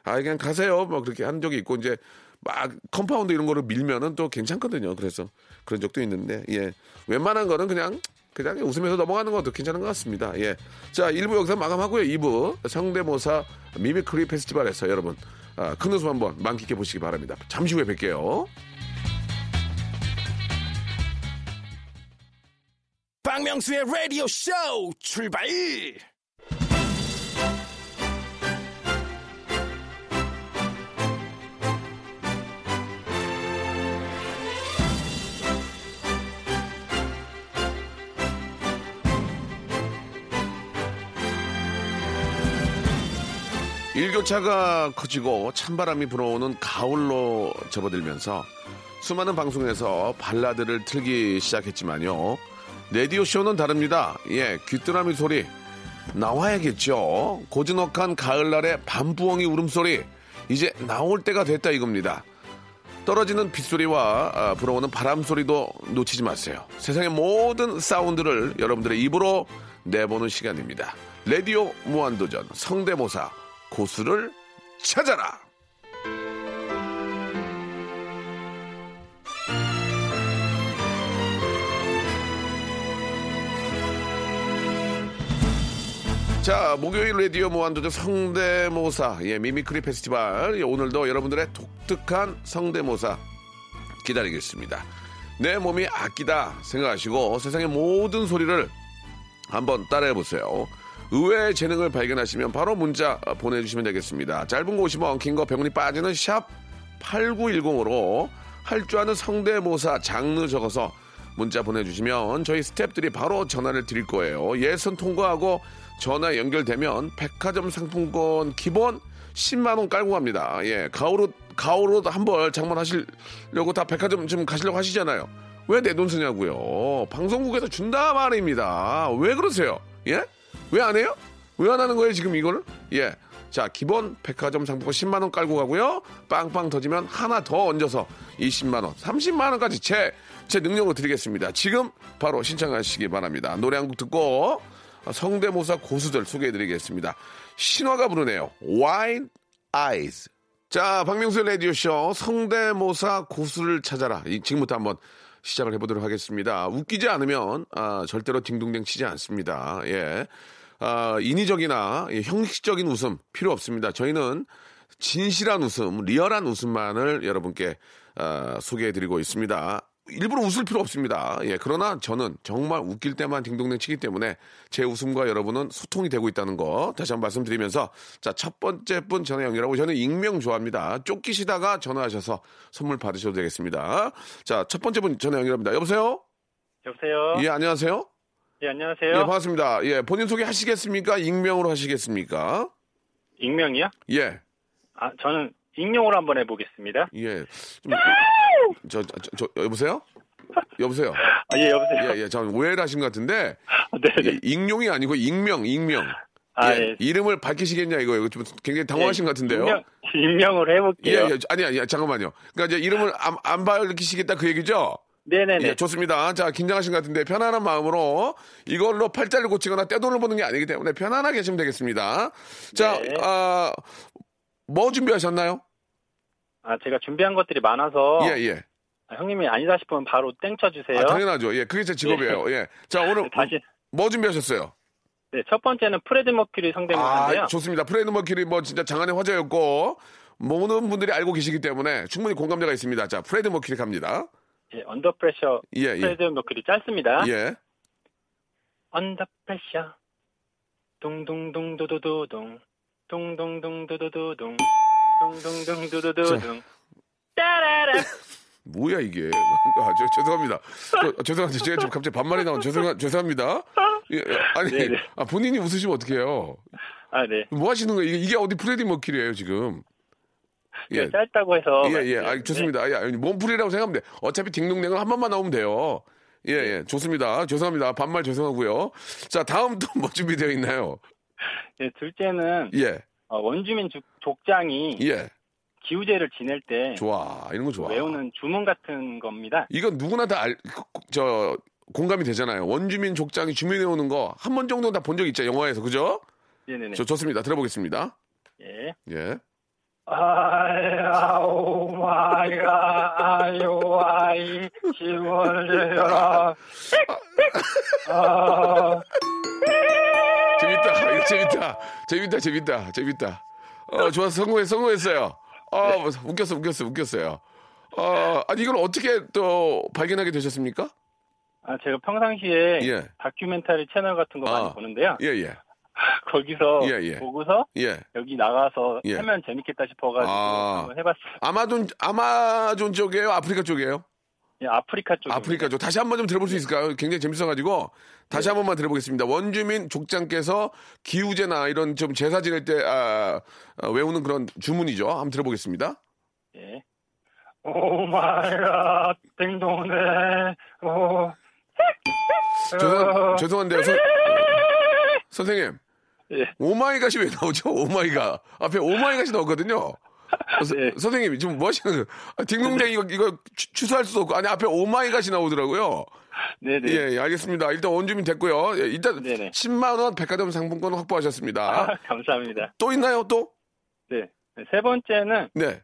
아 0.04 0.16
그냥 0.18 0.38
가세요. 0.38 0.86
뭐 0.86 1.02
그렇게 1.02 1.24
한 1.26 1.42
적이 1.42 1.58
있고 1.58 1.76
이제 1.76 1.98
막 2.42 2.72
compound 2.92 3.34
이런 3.34 3.46
거를 3.46 3.64
밀면은 3.64 4.16
또 4.16 4.30
괜찮거든요. 4.30 4.96
그래서 4.96 5.30
그런 5.66 5.82
적도 5.82 6.02
있는데 6.02 6.44
예 6.50 6.72
웬만한 7.08 7.48
거는 7.48 7.68
그냥 7.68 8.00
그냥 8.34 8.58
웃으면서 8.60 8.98
넘어가는 8.98 9.32
것도 9.32 9.52
괜찮은 9.52 9.80
것 9.80 9.88
같습니다. 9.88 10.32
예. 10.40 10.56
자, 10.92 11.12
1부 11.12 11.36
여기서 11.38 11.56
마감하고요. 11.56 12.04
2부 12.04 12.70
성대모사 12.70 13.44
mimicry 13.80 14.28
페스티벌에서 14.28 14.88
여러분 14.90 15.16
아, 15.56 15.74
큰 15.74 15.92
웃음 15.92 16.08
한번 16.10 16.36
만끽해 16.38 16.76
보시기 16.76 17.00
바랍니다. 17.00 17.36
잠시 17.48 17.74
후에 17.74 17.84
뵐게요. 17.84 18.46
박명수의 23.24 23.86
라디오 23.92 24.28
쇼 24.28 24.52
출발! 25.00 25.48
일교차가 43.98 44.92
커지고 44.96 45.52
찬바람이 45.56 46.06
불어오는 46.06 46.58
가을로 46.60 47.52
접어들면서 47.72 48.46
수많은 49.02 49.36
방송에서 49.36 50.14
발라드를 50.20 50.86
틀기 50.86 51.40
시작했지만요. 51.40 52.38
레디오 52.92 53.26
쇼는 53.26 53.56
다릅니다. 53.56 54.16
예, 54.30 54.60
귀뚜라미 54.70 55.16
소리 55.16 55.48
나와야겠죠. 56.14 57.42
고즈넉한 57.50 58.16
가을날의 58.16 58.82
밤부엉이 58.86 59.46
울음소리 59.46 60.04
이제 60.50 60.72
나올 60.86 61.24
때가 61.24 61.44
됐다 61.44 61.72
이겁니다. 61.72 62.24
떨어지는 63.06 63.52
빗소리와 63.52 64.32
아, 64.36 64.54
불어오는 64.60 64.92
바람 64.92 65.24
소리도 65.24 65.72
놓치지 65.88 66.22
마세요. 66.22 66.66
세상의 66.78 67.10
모든 67.10 67.80
사운드를 67.80 68.54
여러분들의 68.60 69.02
입으로 69.02 69.48
내보는 69.86 70.30
시간입니다. 70.30 70.94
레디오 71.26 71.72
무한도전 71.86 72.48
성대모사 72.54 73.47
고수를 73.70 74.32
찾아라. 74.82 75.40
자, 86.42 86.78
목요일 86.80 87.18
라디오 87.18 87.50
무한도전 87.50 87.92
성대모사, 87.92 89.20
예, 89.24 89.38
mimicry 89.38 89.82
페스티벌. 89.82 90.58
예, 90.58 90.64
오늘도 90.64 91.10
여러분들의 91.10 91.48
독특한 91.52 92.40
성대모사 92.46 93.18
기다리겠습니다. 94.06 94.86
내 95.42 95.58
몸이 95.58 95.88
아끼다 95.88 96.58
생각하시고 96.64 97.40
세상의 97.40 97.68
모든 97.68 98.26
소리를 98.26 98.70
한번 99.50 99.86
따라해 99.90 100.14
보세요. 100.14 100.68
의외의 101.12 101.56
재능을 101.56 101.90
발견하시면 101.90 102.52
바로 102.52 102.76
문자 102.76 103.18
보내주시면 103.18 103.86
되겠습니다. 103.86 104.46
짧은 104.48 104.78
거 104.78 104.84
50원, 104.84 105.20
긴 105.20 105.36
거 105.36 105.46
100원이 105.46 105.74
빠지는 105.74 106.14
샵 106.14 106.48
8910으로 107.00 108.30
할 108.64 108.86
줄 108.88 109.00
아는 109.00 109.16
성대모사 109.16 110.00
장르 110.00 110.48
적어서 110.48 110.92
문자 111.38 111.62
보내주시면 111.62 112.44
저희 112.44 112.60
스탭들이 112.62 113.14
바로 113.14 113.48
전화를 113.48 113.86
드릴 113.86 114.06
거예요. 114.06 114.60
예선 114.60 114.98
통과하고 114.98 115.62
전화 116.02 116.36
연결되면 116.36 117.12
백화점 117.16 117.70
상품권 117.70 118.54
기본 118.56 119.00
10만원 119.34 119.88
깔고 119.88 120.12
갑니다. 120.12 120.60
예, 120.64 120.90
가오로, 120.92 121.30
가오로 121.56 122.02
한벌 122.02 122.52
장만하시려고 122.52 123.72
다 123.74 123.84
백화점 123.86 124.28
지금 124.28 124.46
가시려고 124.46 124.78
하시잖아요. 124.78 125.30
왜 125.70 125.80
내 125.82 125.94
돈 125.94 126.10
쓰냐고요. 126.10 127.06
방송국에서 127.10 127.68
준다 127.68 128.14
말입니다. 128.14 129.10
왜 129.20 129.36
그러세요? 129.36 129.80
예? 130.08 130.24
왜 130.72 130.82
안 130.82 130.96
해요? 130.96 131.16
왜 131.58 131.70
안 131.72 131.80
하는 131.80 131.96
거예요, 131.96 132.14
지금 132.14 132.36
이거를? 132.36 132.64
예. 132.94 133.16
자, 133.50 133.68
기본 133.70 134.16
백화점 134.24 134.66
상품권 134.66 134.92
10만원 134.92 135.32
깔고 135.32 135.56
가고요. 135.56 136.02
빵빵 136.30 136.70
터지면 136.70 137.06
하나 137.06 137.44
더 137.44 137.66
얹어서 137.68 138.06
20만원, 138.40 138.94
30만원까지 138.96 139.82
제, 139.82 140.12
제 140.48 140.60
능력으로 140.60 140.94
드리겠습니다. 140.94 141.52
지금 141.54 141.90
바로 142.20 142.44
신청하시기 142.44 143.08
바랍니다. 143.08 143.56
노래 143.56 143.78
한 143.78 143.88
곡 143.88 143.98
듣고 143.98 144.62
성대모사 145.12 145.78
고수들 145.78 146.26
소개해 146.26 146.52
드리겠습니다. 146.52 147.16
신화가 147.56 148.10
부르네요. 148.10 148.52
Wine 148.62 149.28
eyes. 149.76 150.30
자, 150.70 151.06
박명수의 151.06 151.46
라디오쇼 151.46 152.12
성대모사 152.14 153.28
고수를 153.30 153.82
찾아라. 153.82 154.22
이- 154.28 154.42
지금부터 154.42 154.76
한번 154.76 154.98
시작을 155.44 155.74
해보도록 155.76 156.04
하겠습니다. 156.04 156.68
웃기지 156.68 157.08
않으면 157.08 157.66
아, 157.72 158.04
절대로 158.06 158.42
딩동댕 158.42 158.84
치지 158.84 159.06
않습니다. 159.06 159.80
예. 159.86 160.28
아, 160.80 161.18
인위적이나 161.20 162.08
예, 162.12 162.22
형식적인 162.22 162.88
웃음 162.88 163.18
필요 163.34 163.52
없습니다. 163.52 163.92
저희는 163.92 164.46
진실한 165.00 165.64
웃음, 165.64 166.02
리얼한 166.06 166.46
웃음만을 166.48 167.24
여러분께 167.24 167.78
아, 168.16 168.58
소개해드리고 168.62 169.20
있습니다. 169.20 169.82
일부러 170.10 170.42
웃을 170.42 170.64
필요 170.64 170.80
없습니다. 170.80 171.38
예, 171.44 171.58
그러나 171.58 172.00
저는 172.00 172.38
정말 172.44 172.80
웃길 172.80 173.16
때만 173.16 173.44
딩동댕 173.44 173.78
치기 173.78 173.98
때문에 173.98 174.38
제 174.70 174.84
웃음과 174.84 175.28
여러분은 175.28 175.70
소통이 175.72 176.10
되고 176.10 176.30
있다는 176.30 176.56
거 176.56 176.94
다시 176.96 177.12
한번 177.12 177.28
말씀드리면서 177.28 177.90
자, 178.22 178.32
첫 178.34 178.60
번째 178.60 179.02
분 179.02 179.24
전화 179.24 179.44
연결하고 179.44 179.76
저는 179.76 179.96
익명 179.96 180.40
좋아합니다. 180.40 181.04
쫓기시다가 181.04 181.80
전화하셔서 181.80 182.42
선물 182.72 182.98
받으셔도 182.98 183.34
되겠습니다. 183.36 184.12
자, 184.46 184.66
첫 184.70 184.82
번째 184.82 185.02
분 185.02 185.20
전화 185.20 185.40
연결합니다. 185.40 185.74
여보세요? 185.74 186.22
여보세요. 186.86 187.44
예, 187.44 187.50
안녕하세요? 187.50 188.17
예, 188.64 188.70
안녕하세요. 188.70 189.10
예, 189.12 189.14
반갑습니다. 189.14 189.86
예, 189.86 190.02
본인 190.02 190.28
소개 190.28 190.44
하시겠습니까? 190.44 191.18
익명으로 191.18 191.70
하시겠습니까? 191.70 192.70
익명이요? 193.40 193.90
예, 194.12 194.40
아, 194.96 195.12
저는 195.22 195.52
익명으로 195.76 196.18
한번 196.18 196.40
해보겠습니다. 196.40 197.10
예. 197.16 197.46
좀, 197.84 197.92
저, 198.90 199.04
저, 199.04 199.14
저, 199.22 199.30
저, 199.56 199.64
여보세요? 199.64 200.02
여보세요? 200.80 201.14
아, 201.50 201.58
예, 201.58 201.70
여보세요. 201.70 202.16
예, 202.16 202.22
예, 202.24 202.30
저 202.30 202.42
오해를 202.42 202.80
하신 202.82 203.00
것 203.00 203.06
같은데, 203.06 203.58
네, 204.02 204.22
네. 204.24 204.40
이- 204.42 204.54
익명이 204.54 204.90
아니고 204.90 205.14
익명, 205.14 205.68
익명. 205.68 206.08
아, 206.56 206.74
예, 206.74 206.80
예. 206.80 206.96
이름을 206.98 207.40
밝히시겠냐, 207.40 208.00
이거. 208.00 208.16
이거 208.16 208.28
좀 208.30 208.44
굉장히 208.64 208.88
당황하신 208.88 209.26
것 209.26 209.30
같은데요. 209.36 209.60
익명, 209.66 209.84
익명으로 210.16 210.72
예, 210.72 210.76
해볼게요. 210.78 211.30
예, 211.30 211.38
아니, 211.50 211.64
아니, 211.64 211.86
잠깐만요. 211.86 212.32
그러니까 212.56 212.76
이제 212.76 212.84
이름을 212.84 213.14
안, 213.20 213.36
안 213.44 213.64
밝히시겠다 213.66 214.34
그 214.34 214.48
얘기죠? 214.48 214.98
네네네. 215.30 215.68
예, 215.68 215.76
좋습니다. 215.76 216.34
자, 216.34 216.52
긴장하신 216.52 216.92
것 216.94 217.00
같은데 217.00 217.24
편안한 217.26 217.62
마음으로 217.62 218.36
이걸로 218.66 219.10
팔자를 219.10 219.50
고치거나 219.50 219.86
떼돈을 219.86 220.20
버는 220.20 220.38
게 220.38 220.44
아니기 220.44 220.66
때문에 220.66 220.94
편안하게 220.94 221.40
하시면 221.40 221.58
되겠습니다. 221.58 222.32
자, 222.76 223.00
네. 223.02 223.14
아, 223.22 223.74
뭐 224.68 224.92
준비하셨나요? 224.92 225.62
아, 226.64 226.78
제가 226.84 227.00
준비한 227.02 227.36
것들이 227.36 227.60
많아서. 227.60 228.20
예, 228.24 228.42
예. 228.48 228.64
아, 229.08 229.16
형님이 229.16 229.48
아니다 229.48 229.78
싶으면 229.80 230.06
바로 230.06 230.32
땡 230.42 230.56
쳐주세요. 230.60 231.00
아, 231.00 231.06
당연하죠. 231.06 231.54
예, 231.56 231.66
그게 231.66 231.84
제 231.84 231.94
직업이에요. 231.94 232.50
예. 232.52 232.68
자, 232.88 233.02
오늘 233.02 233.24
네, 233.24 233.30
다시. 233.34 233.60
뭐 233.92 234.10
준비하셨어요? 234.10 234.72
네, 235.34 235.44
첫 235.50 235.62
번째는 235.62 236.00
프레드 236.06 236.30
머큐리 236.30 236.72
성대모사인데요. 236.72 237.44
아, 237.44 237.48
좋습니다. 237.48 237.84
프레드 237.84 238.10
머큐리 238.10 238.46
뭐 238.46 238.62
진짜 238.62 238.84
장안의 238.86 239.14
화제였고 239.16 240.00
모든 240.38 240.90
분들이 240.90 241.12
알고 241.12 241.34
계시기 241.34 241.60
때문에 241.60 242.06
충분히 242.06 242.34
공감대가 242.34 242.72
있습니다. 242.72 243.08
자, 243.08 243.22
프레드 243.22 243.50
머큐리 243.50 243.76
갑니다. 243.78 244.26
예, 244.76 244.84
Under 244.86 245.14
Pressure 245.14 245.62
예, 245.78 245.96
예. 245.96 246.00
프레드 246.00 246.24
머큐리 246.24 246.64
짧습니다. 246.64 247.26
예. 247.28 247.56
Under 248.90 249.26
Pressure 249.46 249.96
둥둥둥두두두둥 251.00 252.60
둥둥둥두두두둥 253.08 254.58
둥둥둥두두두둥 255.20 256.62
따라라 257.36 257.94
뭐야 258.64 259.00
이게? 259.00 259.30
아, 259.80 259.94
저, 259.98 260.22
죄송합니다. 260.22 260.60
저, 261.02 261.24
죄송한데 261.24 261.58
제가 261.60 261.78
지금 261.78 261.90
갑자기 261.90 262.14
반말이 262.14 262.44
나온 262.44 262.60
죄송 262.60 262.98
죄송합니다. 262.98 263.64
예, 264.12 264.18
예. 264.18 264.24
아니 264.56 264.72
네네. 264.72 264.98
아, 265.16 265.24
본인이 265.24 265.58
웃으시면 265.60 265.96
어떡해요? 265.96 266.58
아, 267.12 267.26
네. 267.26 267.46
뭐 267.50 267.70
하시는 267.70 267.96
거예요? 267.96 268.10
이게, 268.10 268.18
이게 268.18 268.36
어디 268.36 268.56
프레디 268.56 268.84
머큐리예요 268.84 269.34
지금? 269.34 269.84
예. 270.92 271.06
네, 271.06 271.10
짧다고 271.10 271.56
해서 271.58 271.84
예, 271.92 272.06
예, 272.08 272.18
아, 272.20 272.42
좋습니다. 272.44 272.82
아, 272.82 272.90
예, 272.90 273.12
몸풀이라고 273.12 273.70
생각하면 273.70 274.02
돼. 274.02 274.08
어차피 274.22 274.52
딩동댕은 274.52 274.98
한 274.98 275.08
번만 275.08 275.32
나오면 275.32 275.52
돼요. 275.52 276.02
예, 276.48 276.54
예, 276.54 276.84
좋습니다. 276.86 277.46
죄송합니다. 277.46 277.92
반말 277.94 278.24
죄송하고요. 278.24 278.92
자, 279.30 279.44
다음 279.44 279.78
또 279.80 279.88
뭐 280.00 280.10
준비되어 280.10 280.50
있나요? 280.52 281.00
네, 281.80 281.90
둘째는 282.00 282.72
예, 282.76 283.00
어, 283.28 283.40
원주민 283.40 283.90
족- 283.90 284.04
족장이 284.22 284.98
예, 285.02 285.28
기우제를 285.84 286.30
지낼 286.38 286.62
때 286.62 286.96
좋아. 286.96 287.50
이런 287.52 287.66
거 287.66 287.72
좋아. 287.72 287.90
외우는 287.90 288.32
주문 288.40 288.64
같은 288.66 289.20
겁니다. 289.20 289.68
이건 289.70 289.98
누구나 289.98 290.26
다 290.26 290.42
알, 290.42 290.56
그, 290.64 290.82
저, 291.12 291.58
공감이 291.94 292.24
되잖아요. 292.26 292.66
원주민 292.68 293.16
족장이 293.16 293.54
주민해 293.54 293.86
오는 293.86 294.08
거 294.10 294.36
한 294.40 294.56
번 294.56 294.68
정도 294.68 294.92
다본 294.92 295.16
적 295.18 295.26
있죠, 295.28 295.46
영화에서. 295.46 295.82
그죠? 295.82 296.20
네네네. 296.68 296.96
저 296.96 297.04
좋습니다. 297.06 297.42
들어보겠습니다. 297.42 298.18
예. 298.62 298.94
예. 299.12 299.38
아오 300.10 301.90
마이가 301.90 303.42
아유 303.42 304.00
아이 304.02 304.70
힘을 304.96 305.68
내라. 305.68 306.56
아, 308.10 309.02
재밌다. 310.62 310.94
재밌다. 311.26 311.80
재밌다. 312.08 312.40
재밌다. 312.40 312.92
재밌다. 312.92 313.44
어, 313.92 314.10
좋아서 314.12 314.30
성공했, 314.44 314.66
성공했어요. 314.68 315.38
어, 315.72 315.92
웃겼어, 316.26 316.56
웃겼어, 316.56 316.86
웃겼어요. 316.86 317.40
어, 317.98 318.42
아니, 318.48 318.62
이걸 318.62 318.78
어떻게 318.78 319.26
또 319.34 319.84
발견하게 319.94 320.32
되셨습니까? 320.32 320.90
아, 321.64 321.78
제가 321.84 321.98
평상시에 322.06 322.80
예. 322.84 323.04
다큐멘터리 323.18 323.88
채널 323.94 324.16
같은 324.16 324.40
거 324.40 324.50
아. 324.50 324.62
많이 324.62 324.74
보는데요. 324.74 325.18
예, 325.22 325.28
예. 325.28 325.54
거기서 326.32 326.82
예, 326.84 327.04
예. 327.04 327.20
보고서 327.20 327.66
예. 327.78 328.00
여기 328.16 328.36
나가서 328.36 329.02
예. 329.06 329.16
하면 329.16 329.42
재밌겠다 329.46 329.86
싶어가지고 329.88 330.32
아. 330.32 330.80
한번 330.80 330.98
해봤어요. 330.98 331.24
아마존, 331.42 331.88
아마존 332.00 332.94
쪽이에요? 332.94 333.32
아프리카 333.32 333.64
쪽이에요? 333.64 334.04
예, 334.62 334.68
아프리카 334.68 335.16
쪽. 335.22 335.32
아프리카 335.32 335.70
쪽. 335.70 335.78
다시 335.78 336.00
한번 336.00 336.18
좀 336.18 336.26
들어볼 336.26 336.48
수 336.48 336.56
있을까요? 336.56 336.96
굉장히 336.96 337.20
재밌어가지고. 337.20 337.92
다시 338.30 338.50
한 338.50 338.58
번만 338.58 338.76
들어보겠습니다. 338.76 339.26
원주민 339.26 339.88
족장께서 339.90 340.72
기우제나 341.04 341.68
이런 341.68 341.96
좀 341.96 342.14
제사 342.14 342.42
지낼 342.42 342.66
때, 342.66 342.84
아, 342.84 343.40
아, 343.82 343.88
외우는 343.88 344.24
그런 344.24 344.48
주문이죠. 344.60 345.10
한번 345.10 345.30
들어보겠습니다. 345.30 346.02
예. 346.56 346.84
oh 347.64 348.06
my 348.08 348.50
God, 348.58 349.16
띵동네, 349.38 349.94
오. 350.82 351.32
죄송, 352.72 353.36
죄송한데요. 353.38 353.84
선, 353.84 353.98
선생님. 355.30 355.78
예. 356.34 356.50
oh 356.60 356.76
my 356.76 356.92
God이 356.92 357.24
왜 357.24 357.30
나오죠? 357.30 357.70
oh 357.70 357.88
my 357.88 358.06
God. 358.06 358.42
앞에 358.60 358.80
oh 358.80 358.93
my 358.93 359.06
God이 359.06 359.32
나오거든요. 359.32 359.94
서- 360.66 360.76
네. 360.76 360.92
선생님, 360.98 361.40
지금 361.40 361.58
뭐 361.58 361.70
하시는 361.70 361.92
거예요? 361.94 362.06
아, 362.36 362.44
딩동댕 362.44 362.92
이거, 362.92 363.06
이거 363.10 363.38
취- 363.56 363.72
취소할 363.74 364.04
수도 364.04 364.22
없고. 364.22 364.36
아니, 364.36 364.48
앞에 364.48 364.66
오마이갓이 364.68 365.30
나오더라고요. 365.32 366.06
네네. 366.60 366.92
예, 366.92 367.14
예, 367.14 367.20
알겠습니다. 367.20 367.72
일단 367.72 367.92
원주민 367.92 368.26
됐고요. 368.26 368.78
예, 368.80 368.88
일단 368.90 369.24
네네. 369.24 369.52
10만 369.52 370.00
원 370.00 370.16
백화점 370.16 370.52
상품권 370.52 370.94
확보하셨습니다. 370.96 371.62
아, 371.62 371.98
감사합니다. 372.08 372.74
또 372.78 372.92
있나요, 372.92 373.24
또? 373.28 373.52
네. 374.10 374.28
세 374.72 374.82
번째는 374.82 375.50
네. 375.54 375.82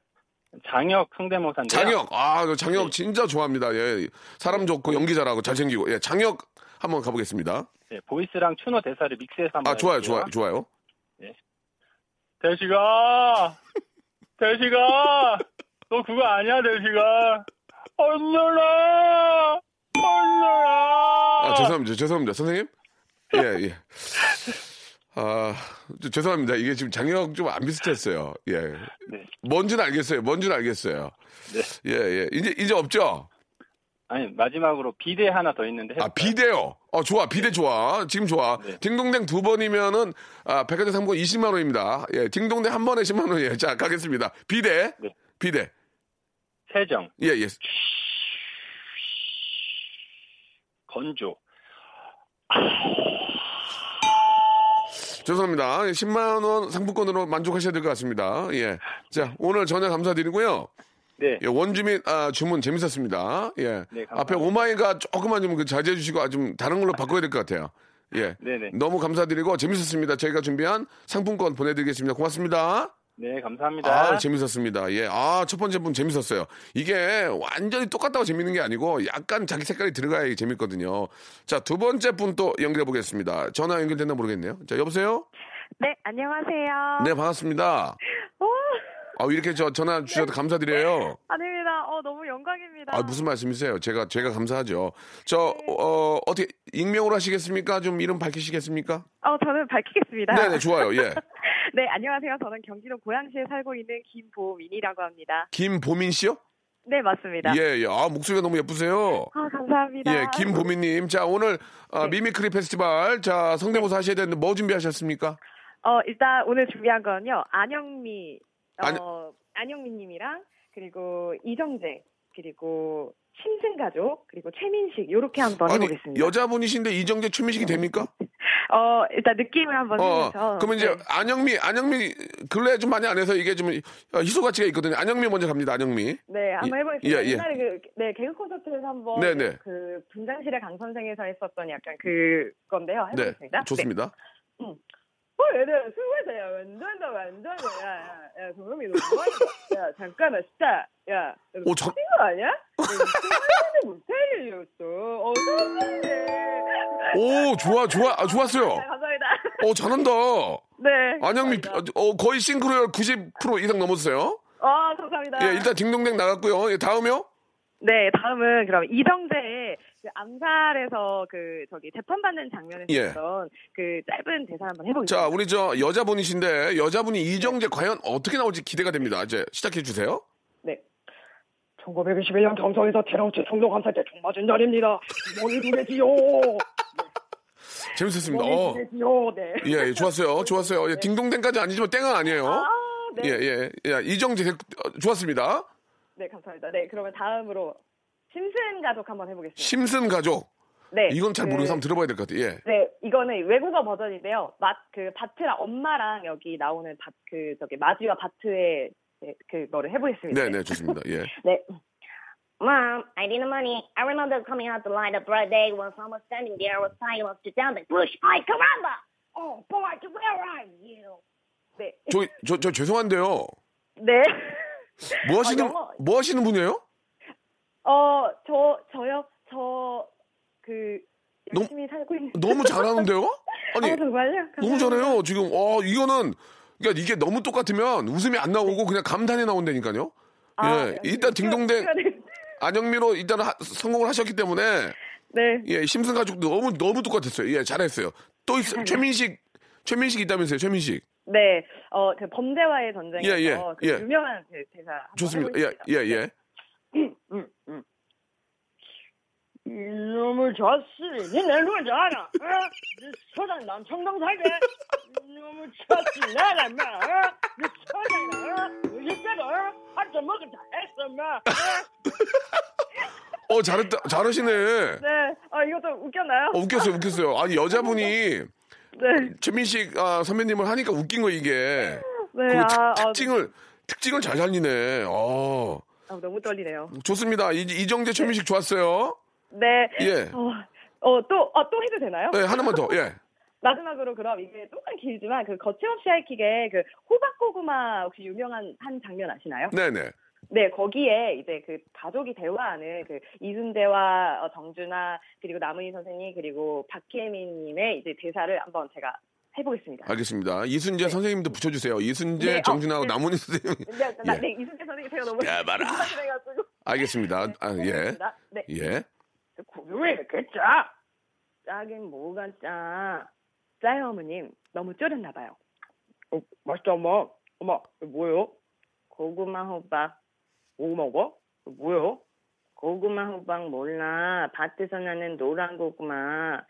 장혁 0.70 1.10
성대모사인데요. 1.18 1.68
장혁. 1.82 2.08
아, 2.12 2.46
저 2.46 2.56
장혁 2.56 2.86
네. 2.86 2.90
진짜 2.92 3.26
좋아합니다. 3.26 3.74
예. 3.74 4.08
사람 4.38 4.68
좋고 4.68 4.94
연기 4.94 5.16
잘하고 5.16 5.42
잘생기고. 5.42 5.92
예, 5.92 6.00
장혁 6.00 6.40
한번 6.80 7.02
가보겠습니다. 7.02 7.68
네, 7.94 8.00
보이스랑 8.08 8.56
추노 8.64 8.82
대사를 8.82 9.16
믹스해서 9.20 9.52
한번 9.54 9.72
아, 9.72 9.78
좋아요. 9.78 10.02
좋아요, 10.02 10.26
좋아요. 10.32 10.66
대시가, 12.42 13.56
대시가, 14.40 15.38
너 15.90 16.02
그거 16.02 16.24
아니야, 16.26 16.60
대시가. 16.64 17.46
얼려라, 17.98 19.60
얼려라. 19.96 21.42
아, 21.44 21.54
죄송합니다. 21.56 21.96
죄송합니다. 21.96 22.34
선생님? 22.34 22.68
예, 23.36 23.40
예. 23.68 23.76
아, 25.14 25.54
저- 26.02 26.10
죄송합니다. 26.10 26.56
이게 26.56 26.74
지금 26.74 26.90
장혁 26.92 27.36
좀 27.36 27.48
안 27.48 27.64
비슷했어요. 27.64 28.34
예. 28.48 28.60
네. 29.12 29.28
뭔지는 29.44 29.86
알겠어요. 29.86 30.24
뭔지는 30.24 30.56
알겠어요. 30.56 31.12
네. 31.54 31.92
예, 31.92 31.94
예. 32.24 32.30
이제, 32.34 32.56
이제 32.58 32.74
없죠? 32.74 33.30
아니, 34.14 34.28
마지막으로 34.28 34.94
비대 35.00 35.28
하나 35.28 35.54
더 35.56 35.66
있는데. 35.66 35.96
아, 35.96 36.06
해볼까요? 36.06 36.14
비대요. 36.14 36.76
어, 36.92 37.02
좋아. 37.04 37.26
비대 37.28 37.50
좋아. 37.50 38.06
지금 38.08 38.28
좋아. 38.28 38.60
네. 38.64 38.78
딩동댕 38.80 39.26
두 39.26 39.42
번이면은, 39.42 40.14
아, 40.46 40.68
백화점 40.68 40.92
상품권 40.94 41.18
20만 41.18 41.52
원입니다. 41.52 42.06
예, 42.14 42.28
딩동댕 42.28 42.72
한 42.72 42.86
번에 42.86 43.02
10만 43.02 43.28
원이에요. 43.32 43.58
자, 43.58 43.76
가겠습니다. 43.76 44.32
비대. 44.48 44.94
네. 45.00 45.16
비대. 45.40 45.72
세정, 46.72 47.10
예, 47.24 47.30
예. 47.30 47.48
건조. 50.86 51.36
죄송합니다. 55.26 55.80
10만 55.84 56.44
원 56.44 56.70
상품권으로 56.70 57.26
만족하셔야 57.26 57.72
될 57.72 57.82
것 57.82 57.90
같습니다. 57.90 58.48
예. 58.54 58.78
자, 59.10 59.34
오늘 59.40 59.66
전화 59.66 59.90
감사드리고요. 59.90 60.68
네. 61.18 61.40
예, 61.42 61.48
원주민 61.48 62.02
아, 62.06 62.32
주문 62.34 62.62
재밌었습니다. 62.62 63.52
예. 63.60 63.64
네, 63.64 64.06
감사합니다. 64.06 64.16
앞에 64.22 64.36
오마이가 64.36 64.98
조금만 65.00 65.42
좀그 65.42 65.66
자제해 65.66 65.96
주시고 65.96 66.22
아, 66.22 66.30
좀 66.30 66.56
다른 66.58 66.80
걸로 66.80 66.94
바꿔야 66.94 67.22
될 67.22 67.30
것 67.30 67.40
같아요. 67.40 67.70
예. 68.16 68.36
네네. 68.40 68.72
너무 68.74 69.00
감사드리고 69.00 69.58
재밌었습니다. 69.58 70.16
저희가 70.18 70.42
준비한 70.42 70.86
상품권 71.08 71.56
보내드리겠습니다. 71.56 72.14
고맙습니다. 72.16 72.96
네, 73.16 73.40
감사합니다. 73.42 73.90
아, 73.92 74.18
재밌었습니다. 74.18 74.92
예. 74.94 75.08
아, 75.10 75.46
첫 75.48 75.58
번째 75.58 75.78
분 75.80 75.94
재밌었어요. 75.94 76.46
이게 76.74 77.26
완전히 77.26 77.86
똑같다고 77.88 78.26
재밌는 78.26 78.54
게 78.54 78.60
아니고 78.62 79.06
약간 79.06 79.46
자기 79.46 79.66
색깔이 79.66 79.94
들어가야 79.94 80.34
재밌거든요. 80.36 81.08
자, 81.46 81.60
두 81.60 81.78
번째 81.78 82.12
분 82.14 82.36
또 82.36 82.54
연결해 82.60 82.86
보겠습니다. 82.86 83.52
전화 83.52 83.80
연결됐나 83.82 84.16
모르겠네요. 84.16 84.58
자, 84.68 84.78
여보세요? 84.80 85.26
네, 85.80 85.96
안녕하세요. 86.04 87.02
네, 87.06 87.14
반갑습니다. 87.14 87.96
오, 88.40 88.46
아, 89.20 89.26
이렇게 89.30 89.54
저 89.54 89.72
전화 89.72 90.04
주셔서 90.04 90.32
감사드려요. 90.34 91.16
아닙니다. 91.28 91.86
어, 91.88 92.02
너무 92.02 92.28
영광입니다. 92.28 92.96
아, 92.96 93.02
무슨 93.04 93.26
말씀이세요? 93.26 93.80
제가, 93.80 94.08
제가 94.08 94.32
감사하죠. 94.32 94.92
저, 95.26 95.56
어, 95.68 96.20
어떻게, 96.26 96.48
익명으로 96.74 97.16
하시겠습니까? 97.16 97.80
좀 97.82 98.02
이름 98.02 98.18
밝히시겠습니까? 98.20 99.04
어, 99.22 99.38
저는 99.44 99.68
밝히겠습니다. 99.68 100.34
네네, 100.36 100.60
좋아요. 100.60 100.94
예. 100.96 101.14
네, 101.76 101.88
안녕하세요. 101.90 102.38
저는 102.44 102.62
경기도 102.66 102.98
고양시에 103.00 103.46
살고 103.50 103.76
있는 103.76 104.02
김보민이라고 104.12 105.02
합니다. 105.02 105.48
김보민 105.52 106.12
씨요? 106.12 106.38
네, 106.86 107.02
맞습니다. 107.02 107.56
예, 107.56 107.80
예. 107.80 107.86
아, 107.86 108.10
목소리가 108.10 108.42
너무 108.42 108.58
예쁘세요. 108.58 109.26
아, 109.34 109.48
감사합니다. 109.50 110.14
예, 110.14 110.26
김보민님. 110.36 111.08
자, 111.08 111.26
오늘 111.26 111.58
어, 111.92 112.04
네. 112.04 112.10
mimicry 112.10 112.50
페스티벌. 112.50 113.22
자, 113.22 113.56
성대모사 113.58 113.98
하셔야 113.98 114.16
되는데 114.16 114.36
뭐 114.36 114.54
준비하셨습니까? 114.54 115.38
어, 115.86 116.00
일단 116.08 116.44
오늘 116.46 116.68
준비한 116.68 117.02
건요. 117.02 117.44
안영미, 117.52 118.40
어, 118.82 118.86
안- 118.86 118.98
안영미 119.54 119.90
님이랑 119.92 120.44
그리고 120.74 121.36
이정재, 121.44 122.04
그리고 122.36 123.14
심승가족, 123.42 124.28
그리고 124.28 124.50
최민식, 124.52 125.10
요렇게 125.12 125.42
한번 125.42 125.70
아니, 125.72 125.86
해보겠습니다. 125.86 126.26
여자분이신데 126.26 126.92
이정재 126.92 127.30
최민식이 127.30 127.66
됩니까? 127.66 128.06
어, 128.72 129.04
일단 129.12 129.36
느낌을 129.38 129.76
한번 129.76 130.00
어, 130.00 130.04
해보죠. 130.26 130.58
그러면 130.60 130.78
이제 130.78 130.88
네. 130.88 130.96
안영미, 131.10 131.58
안영미, 131.60 132.14
근래 132.50 132.78
좀 132.78 132.90
많이 132.90 133.06
안 133.06 133.18
해서 133.18 133.36
이게 133.36 133.54
좀 133.56 133.68
어, 133.70 134.20
희소 134.20 134.42
가치가 134.42 134.68
있거든요. 134.68 134.96
안영미 134.96 135.28
먼저 135.30 135.48
갑니다, 135.48 135.74
안영미. 135.74 136.18
네, 136.28 136.54
한번 136.54 136.78
예, 136.78 136.82
해보겠습니다. 136.82 137.22
예, 137.22 137.26
예. 137.28 137.32
옛날에 137.34 137.58
그, 137.58 137.82
네, 137.98 138.14
개그 138.14 138.34
콘서트에서 138.34 138.88
한번 138.88 139.20
네네. 139.20 139.58
그 139.64 140.04
분장실의 140.14 140.60
강 140.62 140.78
선생에서 140.78 141.24
했었던 141.24 141.70
약간 141.70 141.96
그 142.00 142.52
건데요. 142.68 143.06
네, 143.16 143.24
해보겠습니다. 143.24 143.64
좋습니다. 143.66 144.12
네. 144.60 144.66
어, 144.66 144.76
얘들아, 145.56 145.84
수고했다. 145.90 146.38
야, 146.40 146.52
완전 146.52 147.00
다, 147.00 147.10
완전다. 147.12 147.66
야, 147.84 147.90
야, 147.90 148.48
야, 148.48 148.54
동영이 148.54 148.88
너 148.88 148.94
뭐하냐? 149.14 149.88
야, 149.88 149.92
잠깐만, 149.98 150.44
진짜. 150.50 150.86
야, 151.10 151.36
너 151.54 151.62
오, 151.66 151.76
저- 151.76 151.90
미친 151.90 152.04
거 152.18 152.24
아니야? 152.24 152.52
너 152.78 153.90
못할 153.90 154.16
일이었어. 154.40 155.22
어떡해. 155.22 156.14
오, 157.16 157.56
좋아, 157.58 157.88
좋아, 157.88 158.14
아, 158.18 158.26
좋았어요. 158.28 158.68
네, 158.68 158.76
감사합니다. 158.88 159.26
어, 159.66 159.74
잘한다. 159.74 160.10
네. 160.80 160.90
안영미, 161.22 161.62
감사합니다. 161.62 161.92
어, 161.96 162.16
거의 162.16 162.40
싱크로율 162.40 162.88
90% 162.92 163.62
이상 163.64 163.78
넘었어요. 163.80 164.40
아, 164.62 164.96
감사합니다. 164.96 165.40
예, 165.44 165.54
일단 165.54 165.76
딩동댕 165.76 166.18
나갔고요. 166.18 166.72
예, 166.72 166.78
다음이요? 166.78 167.26
네, 167.82 168.10
다음은 168.12 168.66
그럼 168.66 168.86
이정재의 168.86 169.78
그 170.04 170.10
암살에서 170.16 171.26
그 171.30 171.64
저기 171.70 171.90
재판받는 171.96 172.50
장면에서 172.52 172.86
예. 172.90 173.04
했던 173.04 173.50
그 173.74 174.02
짧은 174.06 174.46
대사 174.48 174.66
한번 174.66 174.86
해보겠습니다. 174.88 175.16
자, 175.16 175.28
우리 175.30 175.48
저 175.48 175.80
여자분이신데 175.80 176.76
여자분이 176.78 177.22
이정재 177.22 177.70
과연 177.72 178.00
어떻게 178.04 178.38
나올지 178.38 178.62
기대가 178.66 178.92
됩니다. 178.92 179.24
이제 179.24 179.46
시작해 179.54 179.82
주세요. 179.82 180.22
네. 180.62 180.78
1921년 181.86 182.58
경성에서 182.58 183.02
테러우치 183.10 183.46
총독 183.48 183.74
암살 183.74 183.94
때총 183.94 184.22
맞은 184.22 184.46
날입니다. 184.46 185.00
몸이 185.42 185.62
두 185.62 185.72
개지요. 185.72 186.06
재밌었습니다. 187.98 188.44
어. 188.44 188.74
네. 189.34 189.54
예, 189.68 189.88
예, 189.88 189.94
좋았어요. 189.94 190.44
좋았어요. 190.44 190.92
예, 190.92 190.96
딩동댕까지 191.00 191.60
아니지만 191.62 191.90
땡은 191.90 192.14
아니에요. 192.14 192.46
아, 192.46 192.68
네. 193.16 193.30
예, 193.30 193.30
예, 193.30 193.70
예. 193.86 194.02
이정재 194.04 194.50
어, 194.50 195.00
좋았습니다. 195.02 195.64
네, 196.16 196.28
감사합니다. 196.28 196.72
네, 196.72 196.88
그러면 196.90 197.14
다음으로 197.14 197.74
심슨 198.34 198.82
가족 198.82 199.08
한번 199.10 199.30
해보겠습니다. 199.30 199.62
심슨 199.62 200.08
가족. 200.08 200.50
네. 200.92 201.10
이건 201.12 201.34
잘 201.34 201.46
그- 201.46 201.52
모르겠어. 201.52 201.74
한번 201.74 201.82
들어봐야 201.82 202.06
될 202.08 202.16
것 202.16 202.28
같아요. 202.28 202.44
예. 202.46 202.58
네, 202.66 202.88
이거는 203.02 203.48
외국어 203.48 203.84
버전인데요. 203.84 204.54
마, 204.60 204.76
그 204.92 205.12
바트랑 205.16 205.58
엄마랑 205.60 206.26
여기 206.26 206.58
나오는 206.58 206.96
바, 206.98 207.10
그 207.30 207.56
저기 207.60 207.78
마지와 207.78 208.16
바트의 208.16 208.92
네, 209.22 209.34
그거를 209.50 209.90
해보겠습니다. 209.92 210.44
네, 210.44 210.50
네, 210.50 210.64
좋습니다. 210.64 211.02
예. 211.08 211.24
네. 211.44 211.62
Mom, 212.62 213.04
I 213.16 213.26
need 213.26 213.40
the 213.42 213.48
money. 213.50 213.82
I 213.96 214.04
remember 214.06 214.42
coming 214.46 214.70
out 214.70 214.84
the 214.84 214.94
line 214.94 215.14
the 215.14 215.24
bright 215.26 215.50
day 215.50 215.74
when 215.74 215.92
someone 215.98 216.22
standing 216.28 216.56
there 216.60 216.80
was 216.80 216.92
silent 217.00 217.40
to 217.44 217.52
down 217.58 217.74
the 217.76 217.84
bush. 217.90 218.12
I 218.22 218.40
caramba! 218.46 218.94
Oh 219.36 219.66
boy, 219.68 219.82
where 219.82 220.38
are 220.46 220.66
you? 220.80 221.18
네. 221.80 221.92
저, 222.12 222.24
저, 222.46 222.58
저 222.60 222.72
죄송한데요. 222.72 223.48
네. 223.98 224.22
뭐 225.28 225.40
하시는, 225.40 225.66
아, 225.66 225.68
영어. 225.68 225.92
뭐 226.00 226.18
하시는 226.20 226.44
분이에요? 226.44 226.80
어, 227.84 228.30
저, 228.48 228.80
저요? 228.92 229.26
저, 229.50 230.08
그, 230.62 231.00
너무- 231.52 231.64
열심히 231.66 231.88
살고 231.88 232.16
있는. 232.16 232.32
너무 232.40 232.64
잘하는데요? 233.12 233.20
아니, 233.76 233.92
어, 233.92 233.96
정말요? 233.96 234.32
너무 234.58 234.78
감사합니다. 234.78 234.90
잘해요. 234.90 235.24
지금, 235.24 235.50
어, 235.54 235.82
이거는, 235.84 236.34
그러니까 236.80 237.02
이게 237.02 237.16
너무 237.16 237.44
똑같으면 237.44 238.08
웃음이 238.08 238.38
안 238.38 238.52
나오고 238.52 238.86
그냥 238.86 239.04
감탄이 239.06 239.46
나온다니까요. 239.46 240.12
아, 240.56 240.88
예. 240.88 241.00
일단 241.04 241.34
딩동댕 241.34 241.86
안영미로 242.60 243.16
일단 243.16 243.42
하- 243.42 243.56
성공을 243.62 244.08
하셨기 244.10 244.36
때문에 244.36 244.62
네. 245.30 245.62
예, 245.66 245.86
심슨 245.86 246.14
가족도 246.14 246.48
너무 246.48 246.74
너무 246.78 247.02
똑같았어요. 247.02 247.50
예, 247.58 247.64
잘했어요. 247.64 248.12
또 248.46 248.60
있, 248.60 248.64
최민식 248.86 249.42
최민식 249.84 250.22
있다면서요, 250.22 250.60
최민식. 250.60 251.04
네. 251.26 251.66
어, 251.90 252.14
그 252.16 252.28
범죄와의 252.30 252.94
전쟁에서 252.94 253.30
예, 253.40 253.44
예, 253.46 253.58
그 253.78 253.88
예. 253.88 253.94
유명한 254.00 254.44
그 254.50 254.64
대사. 254.76 254.92
좋습니다. 255.18 255.60
예. 255.60 255.72
예, 255.90 255.96
예. 256.12 256.30
이놈의 259.66 260.54
자식, 260.58 261.34
니내 261.34 261.62
누군지 261.62 261.90
알아? 261.90 262.22
어? 262.22 262.28
네 263.02 263.12
서장 263.36 263.66
남 263.66 263.84
청동 263.86 264.20
살게. 264.20 264.44
이놈의 265.26 265.72
자식, 265.88 266.28
내가 266.28 266.68
인마, 266.68 266.84
어? 266.84 267.34
네 267.58 267.68
서장이나, 267.86 268.66
어? 268.66 268.70
의식대로, 268.84 269.44
어? 269.44 269.74
한잔 269.96 270.26
먹으면 270.26 270.52
다 270.52 270.58
했어, 270.74 271.08
인마. 271.10 271.38
어? 273.50 273.56
어, 273.56 273.62
잘했다. 273.62 273.98
잘하시네. 274.10 274.52
네. 274.52 275.08
아, 275.52 275.64
이거 275.64 275.80
좀 275.82 276.06
웃겼나요? 276.08 276.52
어, 276.54 276.60
웃겼어요, 276.60 276.96
웃겼어요. 276.96 277.38
아니, 277.38 277.56
여자분이 277.56 278.02
네. 278.04 279.30
최민식 279.42 279.98
아, 279.98 280.24
선배님을 280.24 280.68
하니까 280.68 280.92
웃긴 280.92 281.22
거 281.22 281.30
이게. 281.30 282.00
네. 282.34 282.48
그 282.48 282.60
아, 282.60 282.68
특, 282.68 282.80
아, 282.80 282.94
특징을 282.96 283.52
특징을 283.88 284.22
잘 284.22 284.38
살리네. 284.38 285.06
어. 285.08 285.80
아, 285.80 285.93
너무 286.22 286.42
떨리네요. 286.42 286.90
좋습니다. 287.04 287.52
이, 287.52 287.62
이정재 287.62 288.14
최민식 288.14 288.46
좋았어요. 288.46 289.16
네. 289.50 289.90
예. 290.02 290.30
어, 290.34 290.52
어, 291.02 291.22
또, 291.28 291.52
어, 291.54 291.70
또 291.70 291.84
해도 291.84 292.00
되나요? 292.00 292.32
네, 292.32 292.44
하나만 292.44 292.74
더. 292.76 292.88
예. 292.94 293.14
마지막으로 293.62 294.14
그럼 294.16 294.42
이게 294.42 294.68
조금 294.70 294.96
길지만 294.98 295.46
그 295.46 295.58
거침없이 295.58 296.10
하이킥의 296.10 296.70
그 296.70 296.84
호박고구마 297.10 298.04
혹시 298.04 298.24
유명한 298.24 298.76
한 298.80 299.02
장면 299.06 299.32
아시나요? 299.32 299.70
네, 299.72 299.90
네. 299.90 300.12
네, 300.50 300.70
거기에 300.70 301.36
이제 301.36 301.64
그 301.66 301.78
가족이 301.94 302.34
대화하는 302.34 303.06
그 303.06 303.20
이순재와 303.40 304.44
어, 304.44 304.52
정준하 304.52 305.20
그리고 305.42 305.60
남은희 305.60 305.92
선생님 305.92 306.36
그리고 306.36 306.86
박혜민님의 306.90 308.00
이제 308.00 308.14
대사를 308.20 308.60
한번 308.60 308.90
제가 308.94 309.16
해보겠습니다. 309.58 310.06
알겠습니다. 310.10 310.66
이순재 310.66 311.10
선생님도 311.10 311.52
붙여주세요. 311.52 312.00
이순재, 312.00 312.54
네, 312.54 312.60
어, 312.60 312.62
정준하고 312.64 313.06
네. 313.06 313.08
남훈이 313.08 313.38
선생님. 313.38 313.76
네, 313.98 314.18
나, 314.26 314.36
예. 314.36 314.40
네, 314.40 314.52
이순재 314.60 314.86
선생님 314.86 315.10
제가 315.12 315.26
너무 315.26 315.46
야, 315.46 315.64
봐라. 315.64 315.86
해가지고 315.88 316.64
알겠습니다. 316.86 317.54
아, 317.60 317.76
예. 317.86 318.18
네, 318.52 318.66
예. 318.70 319.04
이렇게 319.56 320.48
짜? 320.54 320.92
짜긴 321.66 322.10
뭐가 322.10 322.48
짜? 322.62 323.28
짜요 323.82 324.10
어머님 324.10 324.52
너무 324.72 324.94
쫄였나 324.96 325.32
봐요. 325.32 325.56
어, 326.32 326.40
맛있다 326.64 326.94
엄마. 326.94 327.28
엄마 327.60 327.80
뭐예요? 328.02 328.50
고구마 329.10 329.64
호박. 329.64 330.20
호박? 330.80 331.38
이거 331.66 331.76
뭐예요? 331.78 332.20
고구마 332.76 333.28
호박 333.28 333.70
몰라. 333.70 334.50
밭에서 334.54 334.98
나는 335.00 335.38
노란 335.38 335.78
고구마. 335.78 336.62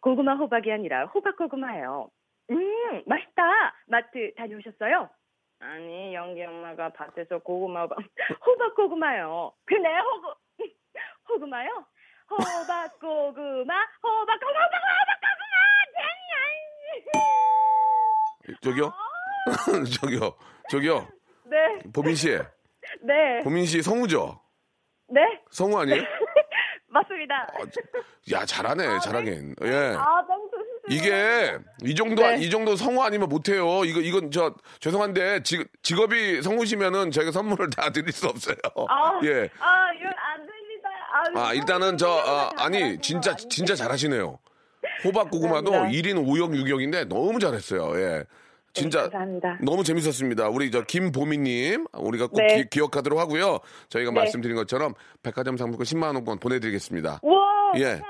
고구마 0.00 0.34
호박이 0.34 0.72
아니라 0.72 1.06
호박 1.06 1.36
고구마예요. 1.36 2.10
음 2.50 3.02
맛있다. 3.06 3.42
마트 3.86 4.32
다녀오셨어요? 4.36 5.08
아니 5.60 6.14
영기 6.14 6.42
엄마가 6.42 6.90
밭에서 6.92 7.38
고구마 7.38 7.82
호박 8.46 8.74
고구마요. 8.74 9.52
그네 9.64 9.88
호구 10.00 10.34
호구마요? 11.28 11.86
호박 12.30 12.98
고구마 12.98 13.74
호박 14.02 14.40
고구마 14.40 14.40
호박 14.40 14.40
고구마 14.40 15.52
저기요? 18.60 18.92
저기요. 20.00 20.34
저기요. 20.70 21.08
네, 21.44 21.78
보민 21.92 22.14
씨. 22.14 22.28
네, 23.02 23.40
보민 23.42 23.64
씨 23.66 23.82
성우죠? 23.82 24.40
네, 25.08 25.20
성우 25.50 25.78
아니에요? 25.80 26.02
맞습니다. 26.88 27.42
어, 27.54 27.64
야, 28.32 28.44
잘하네. 28.44 28.98
잘하긴. 29.00 29.54
예. 29.62 29.94
아, 29.96 30.22
너무. 30.28 30.41
이게 30.88 31.56
이 31.84 31.94
정도 31.94 32.22
네. 32.22 32.38
이 32.40 32.50
정도 32.50 32.74
성우 32.74 33.02
아니면 33.02 33.28
못해요. 33.28 33.84
이거 33.84 34.00
이건 34.00 34.30
저 34.30 34.54
죄송한데 34.80 35.42
직, 35.42 35.68
직업이 35.82 36.42
성우시면은 36.42 37.10
저희가 37.10 37.30
선물을 37.30 37.70
다 37.70 37.90
드릴 37.90 38.12
수 38.12 38.26
없어요. 38.26 38.56
아, 38.88 39.20
예. 39.24 39.48
아, 39.58 39.92
이거 39.92 40.08
안 40.16 40.40
됩니다. 40.46 40.88
아, 41.36 41.48
아 41.48 41.54
일단은 41.54 41.98
저 41.98 42.08
아, 42.08 42.50
아니 42.56 42.98
진짜 43.00 43.36
진짜 43.36 43.74
잘하시네요. 43.74 44.38
호박 45.04 45.30
고구마도 45.30 45.70
감사합니다. 45.70 46.08
1인 46.08 46.26
5역 46.26 46.54
6역인데 46.54 47.06
너무 47.08 47.38
잘했어요. 47.38 48.00
예. 48.00 48.24
진짜 48.74 49.02
네, 49.02 49.10
감사합니다. 49.10 49.58
너무 49.62 49.84
재밌었습니다. 49.84 50.48
우리 50.48 50.70
저 50.70 50.82
김보미님 50.82 51.86
우리가 51.92 52.26
꼭 52.28 52.38
네. 52.38 52.64
기, 52.70 52.80
억하도록 52.80 53.18
하고요. 53.18 53.58
저희가 53.90 54.10
네. 54.10 54.20
말씀드린 54.20 54.56
것처럼 54.56 54.94
백화점 55.22 55.56
상품권 55.56 55.84
10만 55.84 56.14
원권 56.14 56.38
보내드리겠습니다. 56.38 57.20
우와, 57.22 57.72
예. 57.76 58.00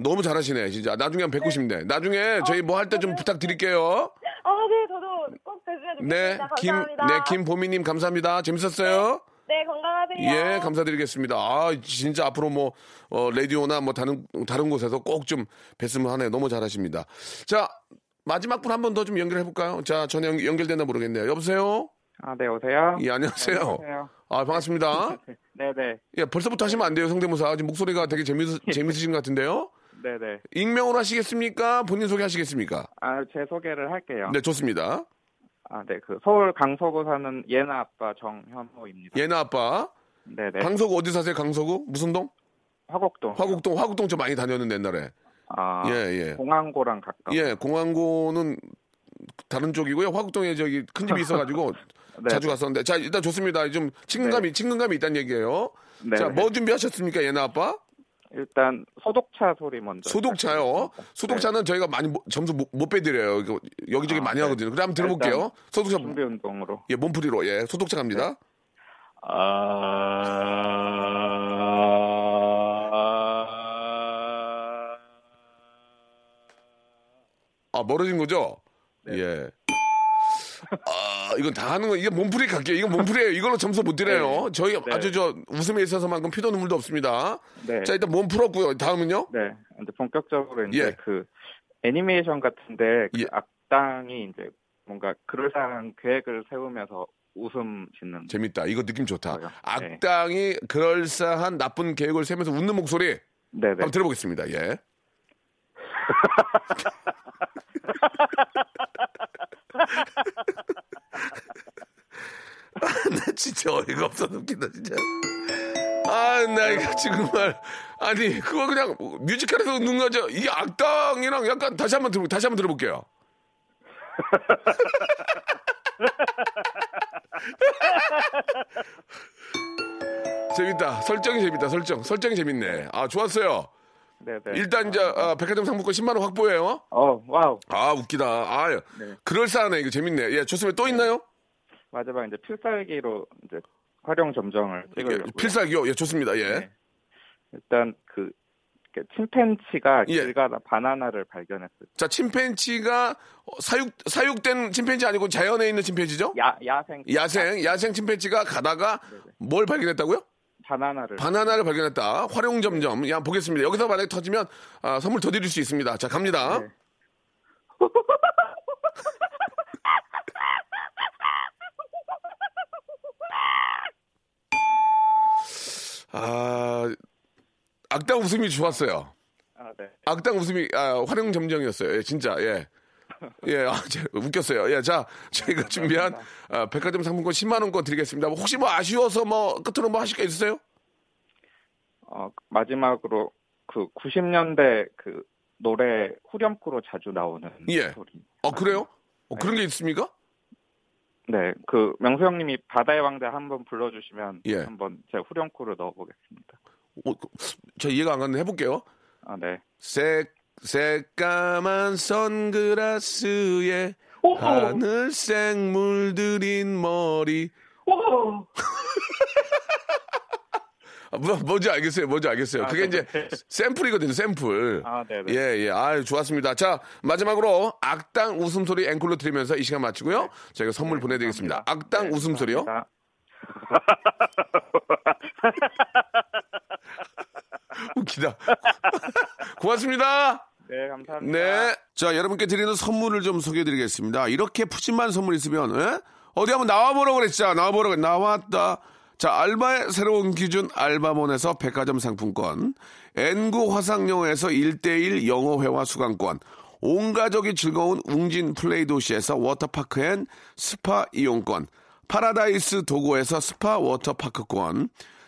너무 0.00 0.22
잘하시네 0.22 0.70
진짜. 0.70 0.96
나중에 0.96 1.22
한번 1.24 1.30
뵙고 1.40 1.50
싶네. 1.50 1.84
나중에 1.84 2.40
저희 2.46 2.62
뭐 2.62 2.76
할 2.78 2.88
때 2.88 2.98
좀 2.98 3.14
부탁드릴게요. 3.16 4.10
아, 4.44 4.50
네, 4.70 4.86
저도 4.88 5.36
꼭 5.42 5.64
뵀으면 5.64 5.98
좋겠습니다. 5.98 6.14
네, 6.14 6.38
김, 6.60 6.70
감사합니다. 6.72 7.06
네, 7.06 7.20
김보미님 7.28 7.82
감사합니다. 7.82 8.42
재밌었어요. 8.42 9.20
네, 9.48 9.64
건강하세요. 9.64 10.18
예, 10.54 10.58
감사드리겠습니다. 10.60 11.34
아, 11.36 11.72
진짜 11.82 12.26
앞으로 12.26 12.50
뭐, 12.50 12.72
어, 13.10 13.30
라디오나 13.30 13.80
뭐 13.80 13.92
다른, 13.94 14.26
다른 14.46 14.68
곳에서 14.70 14.98
꼭 15.00 15.26
좀 15.26 15.46
뵀으면 15.78 16.08
하네요. 16.08 16.28
너무 16.30 16.48
잘하십니다. 16.48 17.04
자, 17.46 17.66
마지막 18.24 18.60
분 18.60 18.70
한 18.72 18.82
번 18.82 18.92
더 18.94 19.04
좀 19.04 19.18
연결해볼까요? 19.18 19.82
자, 19.84 20.06
연, 20.22 20.44
연결됐나 20.44 20.84
모르겠네요. 20.84 21.26
여보세요? 21.28 21.88
아, 22.22 22.34
네, 22.36 22.46
오세요. 22.46 22.98
예, 23.00 23.10
안녕하세요. 23.10 23.56
네, 23.56 23.62
안녕하세요. 23.64 24.08
아, 24.28 24.36
반갑습니다. 24.44 25.16
네네. 25.54 25.96
예, 26.18 26.24
벌써부터 26.26 26.66
하시면 26.66 26.84
안 26.86 26.92
돼요, 26.94 27.08
성대모사. 27.08 27.56
지금 27.56 27.68
목소리가 27.68 28.06
되게 28.06 28.24
재밌, 28.24 28.46
재밌으신 28.72 29.12
것 29.12 29.18
같은데요? 29.18 29.70
네네. 30.02 30.40
익명으로 30.54 30.98
하시겠습니까? 30.98 31.82
본인 31.82 32.08
소개 32.08 32.22
하시겠습니까? 32.22 32.86
아, 33.00 33.24
제 33.32 33.44
소개를 33.48 33.90
할게요. 33.90 34.30
네, 34.32 34.40
좋습니다. 34.40 35.04
아, 35.70 35.82
네, 35.86 35.98
그 36.06 36.18
서울 36.24 36.52
강서구 36.52 37.04
사는 37.04 37.44
예나 37.48 37.80
아빠 37.80 38.14
정현호입니다. 38.18 39.18
예나 39.18 39.40
아빠. 39.40 39.88
네네. 40.24 40.60
강서구 40.60 40.96
어디 40.96 41.10
사세요, 41.12 41.34
강서구? 41.34 41.84
무슨 41.88 42.12
동? 42.12 42.28
화곡동. 42.88 43.34
화곡동, 43.36 43.78
화곡동 43.78 44.08
저 44.08 44.16
많이 44.16 44.34
다녔는데, 44.34 44.74
옛날에. 44.76 45.10
아, 45.48 45.82
예, 45.86 45.92
예. 46.30 46.34
공항고랑 46.34 47.00
가까워. 47.00 47.36
예, 47.36 47.54
공항고는 47.54 48.56
다른 49.48 49.72
쪽이고요. 49.72 50.08
화곡동에 50.08 50.54
저기 50.54 50.84
큰 50.94 51.06
집이 51.06 51.20
있어가지고 51.22 51.72
네, 52.22 52.28
자주 52.30 52.46
네. 52.46 52.52
갔었는데. 52.52 52.82
자, 52.82 52.96
일단 52.96 53.22
좋습니다. 53.22 53.70
좀 53.70 53.90
친근감이, 54.06 54.52
친근감이 54.52 54.96
있다는 54.96 55.16
얘기예요. 55.16 55.70
네, 56.04 56.16
자, 56.16 56.28
네. 56.28 56.34
뭐 56.34 56.50
준비하셨습니까, 56.50 57.22
예나 57.22 57.44
아빠? 57.44 57.76
일단 58.32 58.84
소독차 59.02 59.54
소리 59.58 59.80
먼저. 59.80 60.08
소독차요. 60.10 60.62
부탁드리겠습니다. 60.64 61.12
소독차는 61.14 61.64
저희가 61.64 61.86
많이 61.86 62.08
못- 62.08 62.24
점수 62.30 62.52
못, 62.54 62.68
못 62.72 62.88
빼드려요. 62.88 63.44
여기저기 63.90 64.20
아, 64.20 64.24
많이 64.24 64.36
네. 64.36 64.42
하거든요. 64.42 64.70
그럼 64.70 64.90
한번 64.90 64.94
들어볼게요. 64.94 65.50
소독차, 65.70 65.96
네. 65.98 66.02
준비 66.02 66.22
운동으로. 66.22 66.82
예, 66.90 66.96
몸풀이로. 66.96 67.46
예, 67.46 67.64
소독차 67.66 67.96
갑니다. 67.96 68.36
아... 69.22 70.18
아, 77.72 77.82
멀어진 77.82 78.18
거죠? 78.18 78.56
네. 79.02 79.18
예. 79.18 79.50
아, 80.70 81.34
이건 81.38 81.54
다 81.54 81.72
하는 81.72 81.88
거, 81.88 81.96
이게 81.96 82.10
몸풀이 82.10 82.46
갈게요. 82.46 82.76
이건 82.76 82.92
몸풀이에요. 82.92 83.30
이걸로 83.30 83.56
점수 83.56 83.82
못 83.82 83.96
드려요. 83.96 84.46
네. 84.46 84.52
저희 84.52 84.74
네. 84.74 84.92
아주 84.92 85.12
저 85.12 85.34
웃음에 85.48 85.82
있어서만큼 85.82 86.30
피도 86.30 86.50
눈물도 86.50 86.74
없습니다. 86.76 87.38
네. 87.66 87.82
자, 87.84 87.92
일단 87.94 88.10
몸 88.10 88.28
풀었고요. 88.28 88.74
다음은요? 88.74 89.28
네. 89.32 89.52
이제 89.82 89.92
본격적으로 89.96 90.66
이제 90.68 90.78
예. 90.78 90.96
그 91.04 91.24
애니메이션 91.82 92.40
같은데 92.40 93.08
그 93.14 93.20
예. 93.20 93.26
악당이 93.30 94.30
이제 94.30 94.48
뭔가 94.84 95.14
그럴싸한 95.26 95.94
계획을 96.00 96.44
세우면서 96.50 97.06
웃음 97.34 97.86
짓는 97.98 98.26
재밌다. 98.28 98.66
이거 98.66 98.82
느낌 98.82 99.06
좋다. 99.06 99.36
그래요. 99.36 99.50
악당이 99.62 100.56
그럴싸한 100.68 101.58
나쁜 101.58 101.94
계획을 101.94 102.24
세면서 102.24 102.50
웃는 102.50 102.74
목소리 102.74 103.18
네네. 103.52 103.70
한번 103.70 103.90
들어보겠습니다. 103.90 104.50
예. 104.50 104.78
나 112.80 113.32
진짜 113.34 113.72
어이가 113.72 114.06
없어 114.06 114.26
웃긴다 114.26 114.68
진짜. 114.72 114.94
아, 116.06 116.46
나 116.46 116.68
이거 116.68 116.94
정말 116.94 117.60
아니 118.00 118.38
그거 118.40 118.66
그냥 118.66 118.96
뮤지컬에서 119.20 119.74
웃는 119.74 119.98
거죠. 119.98 120.26
이게 120.28 120.48
악당이랑 120.50 121.46
약간 121.46 121.76
다시 121.76 121.94
한번 121.96 122.10
들어 122.12 122.26
다시 122.26 122.46
한번 122.46 122.56
들어볼게요. 122.56 123.02
재밌다. 130.56 131.02
설정이 131.02 131.40
재밌다. 131.42 131.68
설정. 131.68 132.02
설정이 132.02 132.34
재밌네. 132.34 132.88
아, 132.92 133.06
좋았어요. 133.06 133.68
네네. 134.20 134.40
일단 134.56 134.88
이제 134.88 134.98
아, 135.00 135.34
백화점 135.36 135.64
상품권 135.64 135.92
10만 135.92 136.08
원 136.08 136.22
확보해요. 136.22 136.82
어 136.90 137.22
wow. 137.26 137.60
아, 137.68 137.92
웃기다. 137.92 138.24
아, 138.26 138.68
네. 138.68 139.14
그럴싸하네. 139.24 139.80
이거 139.80 139.90
재밌네. 139.90 140.30
예, 140.32 140.44
좋습니다. 140.44 140.74
또 140.76 140.88
있나요? 140.88 141.20
마지막 141.90 142.26
이제 142.26 142.36
필살기로 142.46 143.26
이제 143.44 143.60
화룡점정을 144.02 144.84
예, 144.96 145.00
찍으려고. 145.02 145.30
필살기요. 145.32 145.88
예, 145.88 145.92
좋습니다. 145.92 146.36
예. 146.36 146.60
네. 146.60 146.70
일단 147.52 147.94
그 148.04 148.30
침팬지가 149.16 150.04
예. 150.08 150.12
길 150.14 150.34
가다 150.34 150.58
바나나를 150.64 151.24
발견했어요. 151.24 151.88
자, 151.96 152.08
침팬지가 152.08 153.10
어, 153.10 153.60
사육 153.60 153.90
사육된 154.06 154.72
침팬지 154.72 155.06
아니고 155.06 155.28
자연에 155.28 155.68
있는 155.68 155.82
침팬지죠? 155.82 156.34
야 156.38 156.58
야생 156.66 157.04
야생 157.14 157.64
야생 157.64 157.92
침팬지가 157.92 158.44
가다가 158.44 158.98
네네. 159.10 159.22
뭘 159.38 159.66
발견했다고요? 159.66 160.20
바나나를 160.68 161.16
바나나를 161.16 161.64
발견했다. 161.64 162.26
활용 162.26 162.60
점점. 162.60 163.08
야, 163.08 163.20
보겠습니다. 163.20 163.64
여기서 163.64 163.88
만약에 163.88 164.06
터지면 164.06 164.46
아, 164.82 165.00
선물 165.00 165.22
더 165.22 165.30
드릴 165.30 165.48
수 165.48 165.60
있습니다. 165.60 165.96
자, 165.96 166.08
갑니다. 166.08 166.58
네. 166.58 166.68
아, 176.12 176.94
악당 177.88 178.18
웃음이 178.18 178.50
좋았어요. 178.50 179.10
아 179.56 179.72
네. 179.78 179.88
악당 180.04 180.36
웃음이 180.36 180.68
아, 180.74 181.02
활용 181.08 181.32
점정이었어요. 181.32 181.96
예, 181.96 182.02
진짜 182.02 182.36
예. 182.40 182.68
예, 183.46 183.64
아, 183.64 183.74
제, 183.88 184.04
웃겼어요. 184.12 184.70
예, 184.74 184.82
자, 184.82 185.06
저희가 185.30 185.64
준비한 185.68 186.14
아, 186.48 186.66
백화점 186.66 187.02
상품권 187.02 187.32
10만 187.32 187.62
원권 187.62 187.84
드리겠습니다. 187.84 188.28
혹시 188.28 188.56
뭐 188.56 188.68
아쉬워서 188.68 189.24
뭐 189.24 189.62
끝으로 189.62 189.88
뭐 189.88 190.00
하실 190.00 190.16
거 190.16 190.22
있으세요? 190.22 190.58
어 192.02 192.30
마지막으로 192.48 193.32
그 193.66 193.88
90년대 193.94 194.88
그 194.96 195.22
노래 195.58 196.10
후렴구로 196.30 196.82
자주 196.82 197.10
나오는 197.10 197.50
예. 197.68 197.90
소리. 197.90 198.12
어, 198.42 198.50
그래요? 198.52 198.86
어, 199.28 199.36
그런 199.36 199.56
게 199.56 199.64
있습니까? 199.64 200.08
네, 201.28 201.52
그 201.66 201.94
명수 201.98 202.24
형님이 202.24 202.56
바다의 202.68 203.00
왕자 203.00 203.30
한번 203.30 203.64
불러주시면 203.64 204.42
예. 204.46 204.62
한번 204.62 204.98
제가 205.10 205.24
후렴구를 205.28 205.74
넣어보겠습니다. 205.76 206.60
어, 207.04 207.14
그, 207.14 207.28
저 207.78 207.90
이해가 207.90 208.14
안 208.14 208.20
갔는데 208.20 208.40
해볼게요. 208.40 208.82
아 209.26 209.36
네. 209.36 209.60
새, 209.78 210.24
새까만 210.62 211.96
선글라스에 211.96 213.94
오, 214.22 214.34
하늘색 214.36 215.56
물들인 215.58 216.80
머리. 216.80 217.50
오, 217.86 218.46
아, 221.10 221.16
뭐, 221.16 221.36
뭔지 221.36 221.70
알겠어요. 221.70 222.06
뭔지 222.06 222.28
알겠어요. 222.28 222.66
그게 222.66 222.84
이제 222.84 223.06
샘플이거든요. 223.48 224.12
샘플. 224.12 224.82
아 224.84 225.04
네 225.08 225.22
네. 225.22 225.34
예, 225.34 225.58
예. 225.66 225.70
아유, 225.70 226.04
좋았습니다. 226.04 226.54
자, 226.54 226.80
마지막으로 227.02 227.72
악당 227.80 228.38
웃음소리 228.40 228.86
앵콜로 228.88 229.16
드리면서 229.16 229.56
이 229.56 229.62
시간 229.62 229.80
마치고요. 229.80 230.28
저희가 230.52 230.72
선물 230.72 231.00
보내드리겠습니다. 231.00 231.62
악당 231.66 232.10
네, 232.10 232.16
웃음소리요? 232.16 232.64
감사합니다. 232.64 232.90
웃기다. 237.96 238.36
고맙습니다. 239.60 240.47
네, 240.68 240.88
감사합니다. 240.88 241.38
네. 241.38 241.74
자, 241.94 242.14
여러분께 242.14 242.46
드리는 242.46 242.74
선물을 242.74 243.22
좀 243.22 243.40
소개해 243.40 243.64
드리겠습니다. 243.64 244.28
이렇게 244.28 244.64
푸짐한 244.64 245.12
선물 245.12 245.34
있으면, 245.34 245.74
예? 245.80 246.00
어디 246.34 246.52
한번 246.52 246.66
나와보라고 246.66 247.18
그랬죠? 247.18 247.54
나와보라고, 247.54 247.96
나왔다. 247.96 248.78
자, 249.16 249.32
알바의 249.32 249.92
새로운 249.92 250.34
기준 250.34 250.68
알바몬에서 250.74 251.54
백화점 251.54 251.98
상품권, 251.98 252.74
N구 253.16 253.74
화상영어에서 253.74 254.48
1대1 254.48 255.26
영어회화 255.26 255.84
수강권, 255.84 256.38
온 256.80 257.12
가족이 257.12 257.56
즐거운 257.56 258.00
웅진 258.06 258.54
플레이 258.54 258.86
도시에서 258.86 259.36
워터파크 259.36 260.00
and 260.00 260.26
스파 260.56 261.06
이용권, 261.12 261.66
파라다이스 262.06 262.84
도고에서 262.84 263.40
스파 263.40 263.78
워터파크권, 263.78 264.88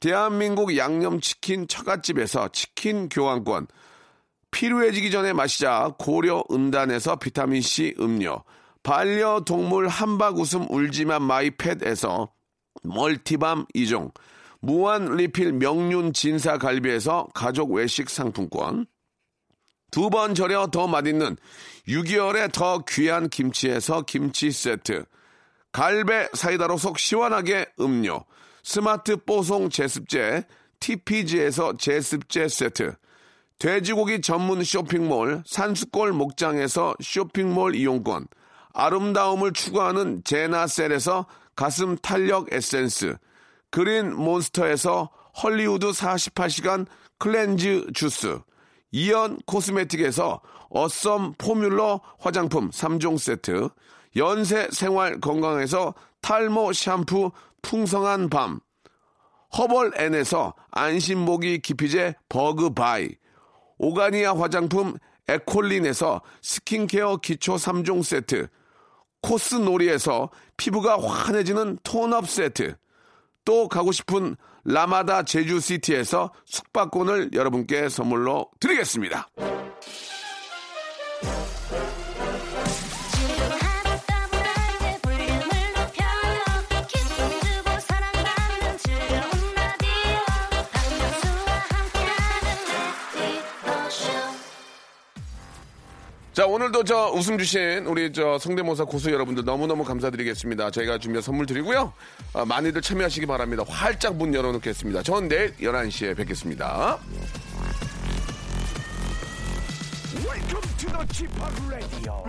대한민국 0.00 0.76
양념치킨 0.76 1.66
처갓집에서 1.66 2.48
치킨 2.48 3.08
교환권, 3.08 3.66
피로해지기 4.50 5.10
전에 5.10 5.32
마시자. 5.32 5.92
고려 5.98 6.44
은단에서 6.50 7.16
비타민C 7.16 7.96
음료, 8.00 8.44
반려동물 8.82 9.88
함박웃음 9.88 10.66
울지마 10.70 11.22
마이펫에서 11.22 12.32
multi 12.84 13.30
balm 13.30 13.66
2종, 13.74 14.12
무한 14.60 15.16
리필 15.16 15.52
명륜 15.52 16.12
진사 16.12 16.58
갈비에서 16.58 17.28
가족 17.34 17.72
외식 17.72 18.08
상품권, 18.08 18.86
두 19.90 20.10
번 20.10 20.34
절여 20.34 20.68
더 20.68 20.86
맛있는 20.86 21.36
6개월에 21.88 22.52
더 22.52 22.84
귀한 22.88 23.28
김치에서 23.28 24.02
김치 24.02 24.52
세트, 24.52 25.04
갈배 25.72 26.28
사이다로 26.34 26.78
속 26.78 26.98
시원하게 26.98 27.66
음료, 27.80 28.24
스마트 28.70 29.16
뽀송 29.16 29.70
제습제, 29.70 30.44
TPG에서 30.78 31.78
제습제 31.78 32.48
세트, 32.48 32.96
돼지고기 33.58 34.20
전문 34.20 34.62
쇼핑몰 34.62 35.42
산수골 35.46 36.12
목장에서 36.12 36.94
쇼핑몰 37.00 37.74
이용권, 37.74 38.26
아름다움을 38.74 39.54
추구하는 39.54 40.20
제나셀에서 40.22 41.24
가슴 41.56 41.96
탄력 41.96 42.52
에센스, 42.52 43.16
그린 43.70 44.14
몬스터에서 44.14 45.08
헐리우드 45.42 45.92
48시간 45.92 46.84
cleanse 47.16 47.86
주스, 47.94 48.38
이연 48.92 49.38
코스메틱에서 49.46 50.42
어썸 50.68 51.32
포뮬러 51.38 52.02
화장품 52.18 52.68
3종 52.68 53.16
세트, 53.16 53.70
연세 54.16 54.68
생활 54.70 55.20
건강에서 55.20 55.94
탈모 56.20 56.72
샴푸 56.72 57.30
풍성한 57.62 58.30
밤, 58.30 58.60
허벌 59.56 59.92
앤에서 59.98 60.54
안심모기 60.70 61.60
기피제 61.60 62.14
버그 62.28 62.70
바이, 62.70 63.08
오가니아 63.78 64.36
화장품 64.36 64.96
에콜린에서 65.28 66.22
스킨케어 66.42 67.18
기초 67.18 67.56
3종 67.56 68.02
세트, 68.02 68.48
코스놀이에서 69.22 70.30
피부가 70.56 70.98
환해지는 71.00 71.78
tone-up 71.82 72.28
세트, 72.28 72.76
또 73.44 73.68
가고 73.68 73.92
싶은 73.92 74.36
라마다 74.64 75.22
제주시티에서 75.22 76.32
숙박권을 76.44 77.30
여러분께 77.32 77.88
선물로 77.88 78.50
드리겠습니다. 78.60 79.28
자, 96.38 96.46
오늘도 96.46 96.84
저 96.84 97.10
웃음 97.10 97.36
주신 97.36 97.84
우리 97.86 98.12
저 98.12 98.38
성대모사 98.38 98.84
고수 98.84 99.10
여러분들 99.10 99.44
너무너무 99.44 99.82
감사드리겠습니다. 99.82 100.70
저희가 100.70 100.98
준비한 100.98 101.20
선물 101.20 101.46
드리고요. 101.46 101.92
아, 102.32 102.44
많이들 102.44 102.80
참여하시기 102.80 103.26
바랍니다. 103.26 103.64
활짝 103.66 104.14
문 104.14 104.32
열어놓겠습니다. 104.32 105.02
전 105.02 105.26
내일 105.26 105.52
11시에 105.56 106.16
뵙겠습니다. 106.16 107.00
Welcome 110.14 110.62
to 110.78 110.88
the 110.92 111.06
Chip 111.12 111.32
Radio. 111.66 112.24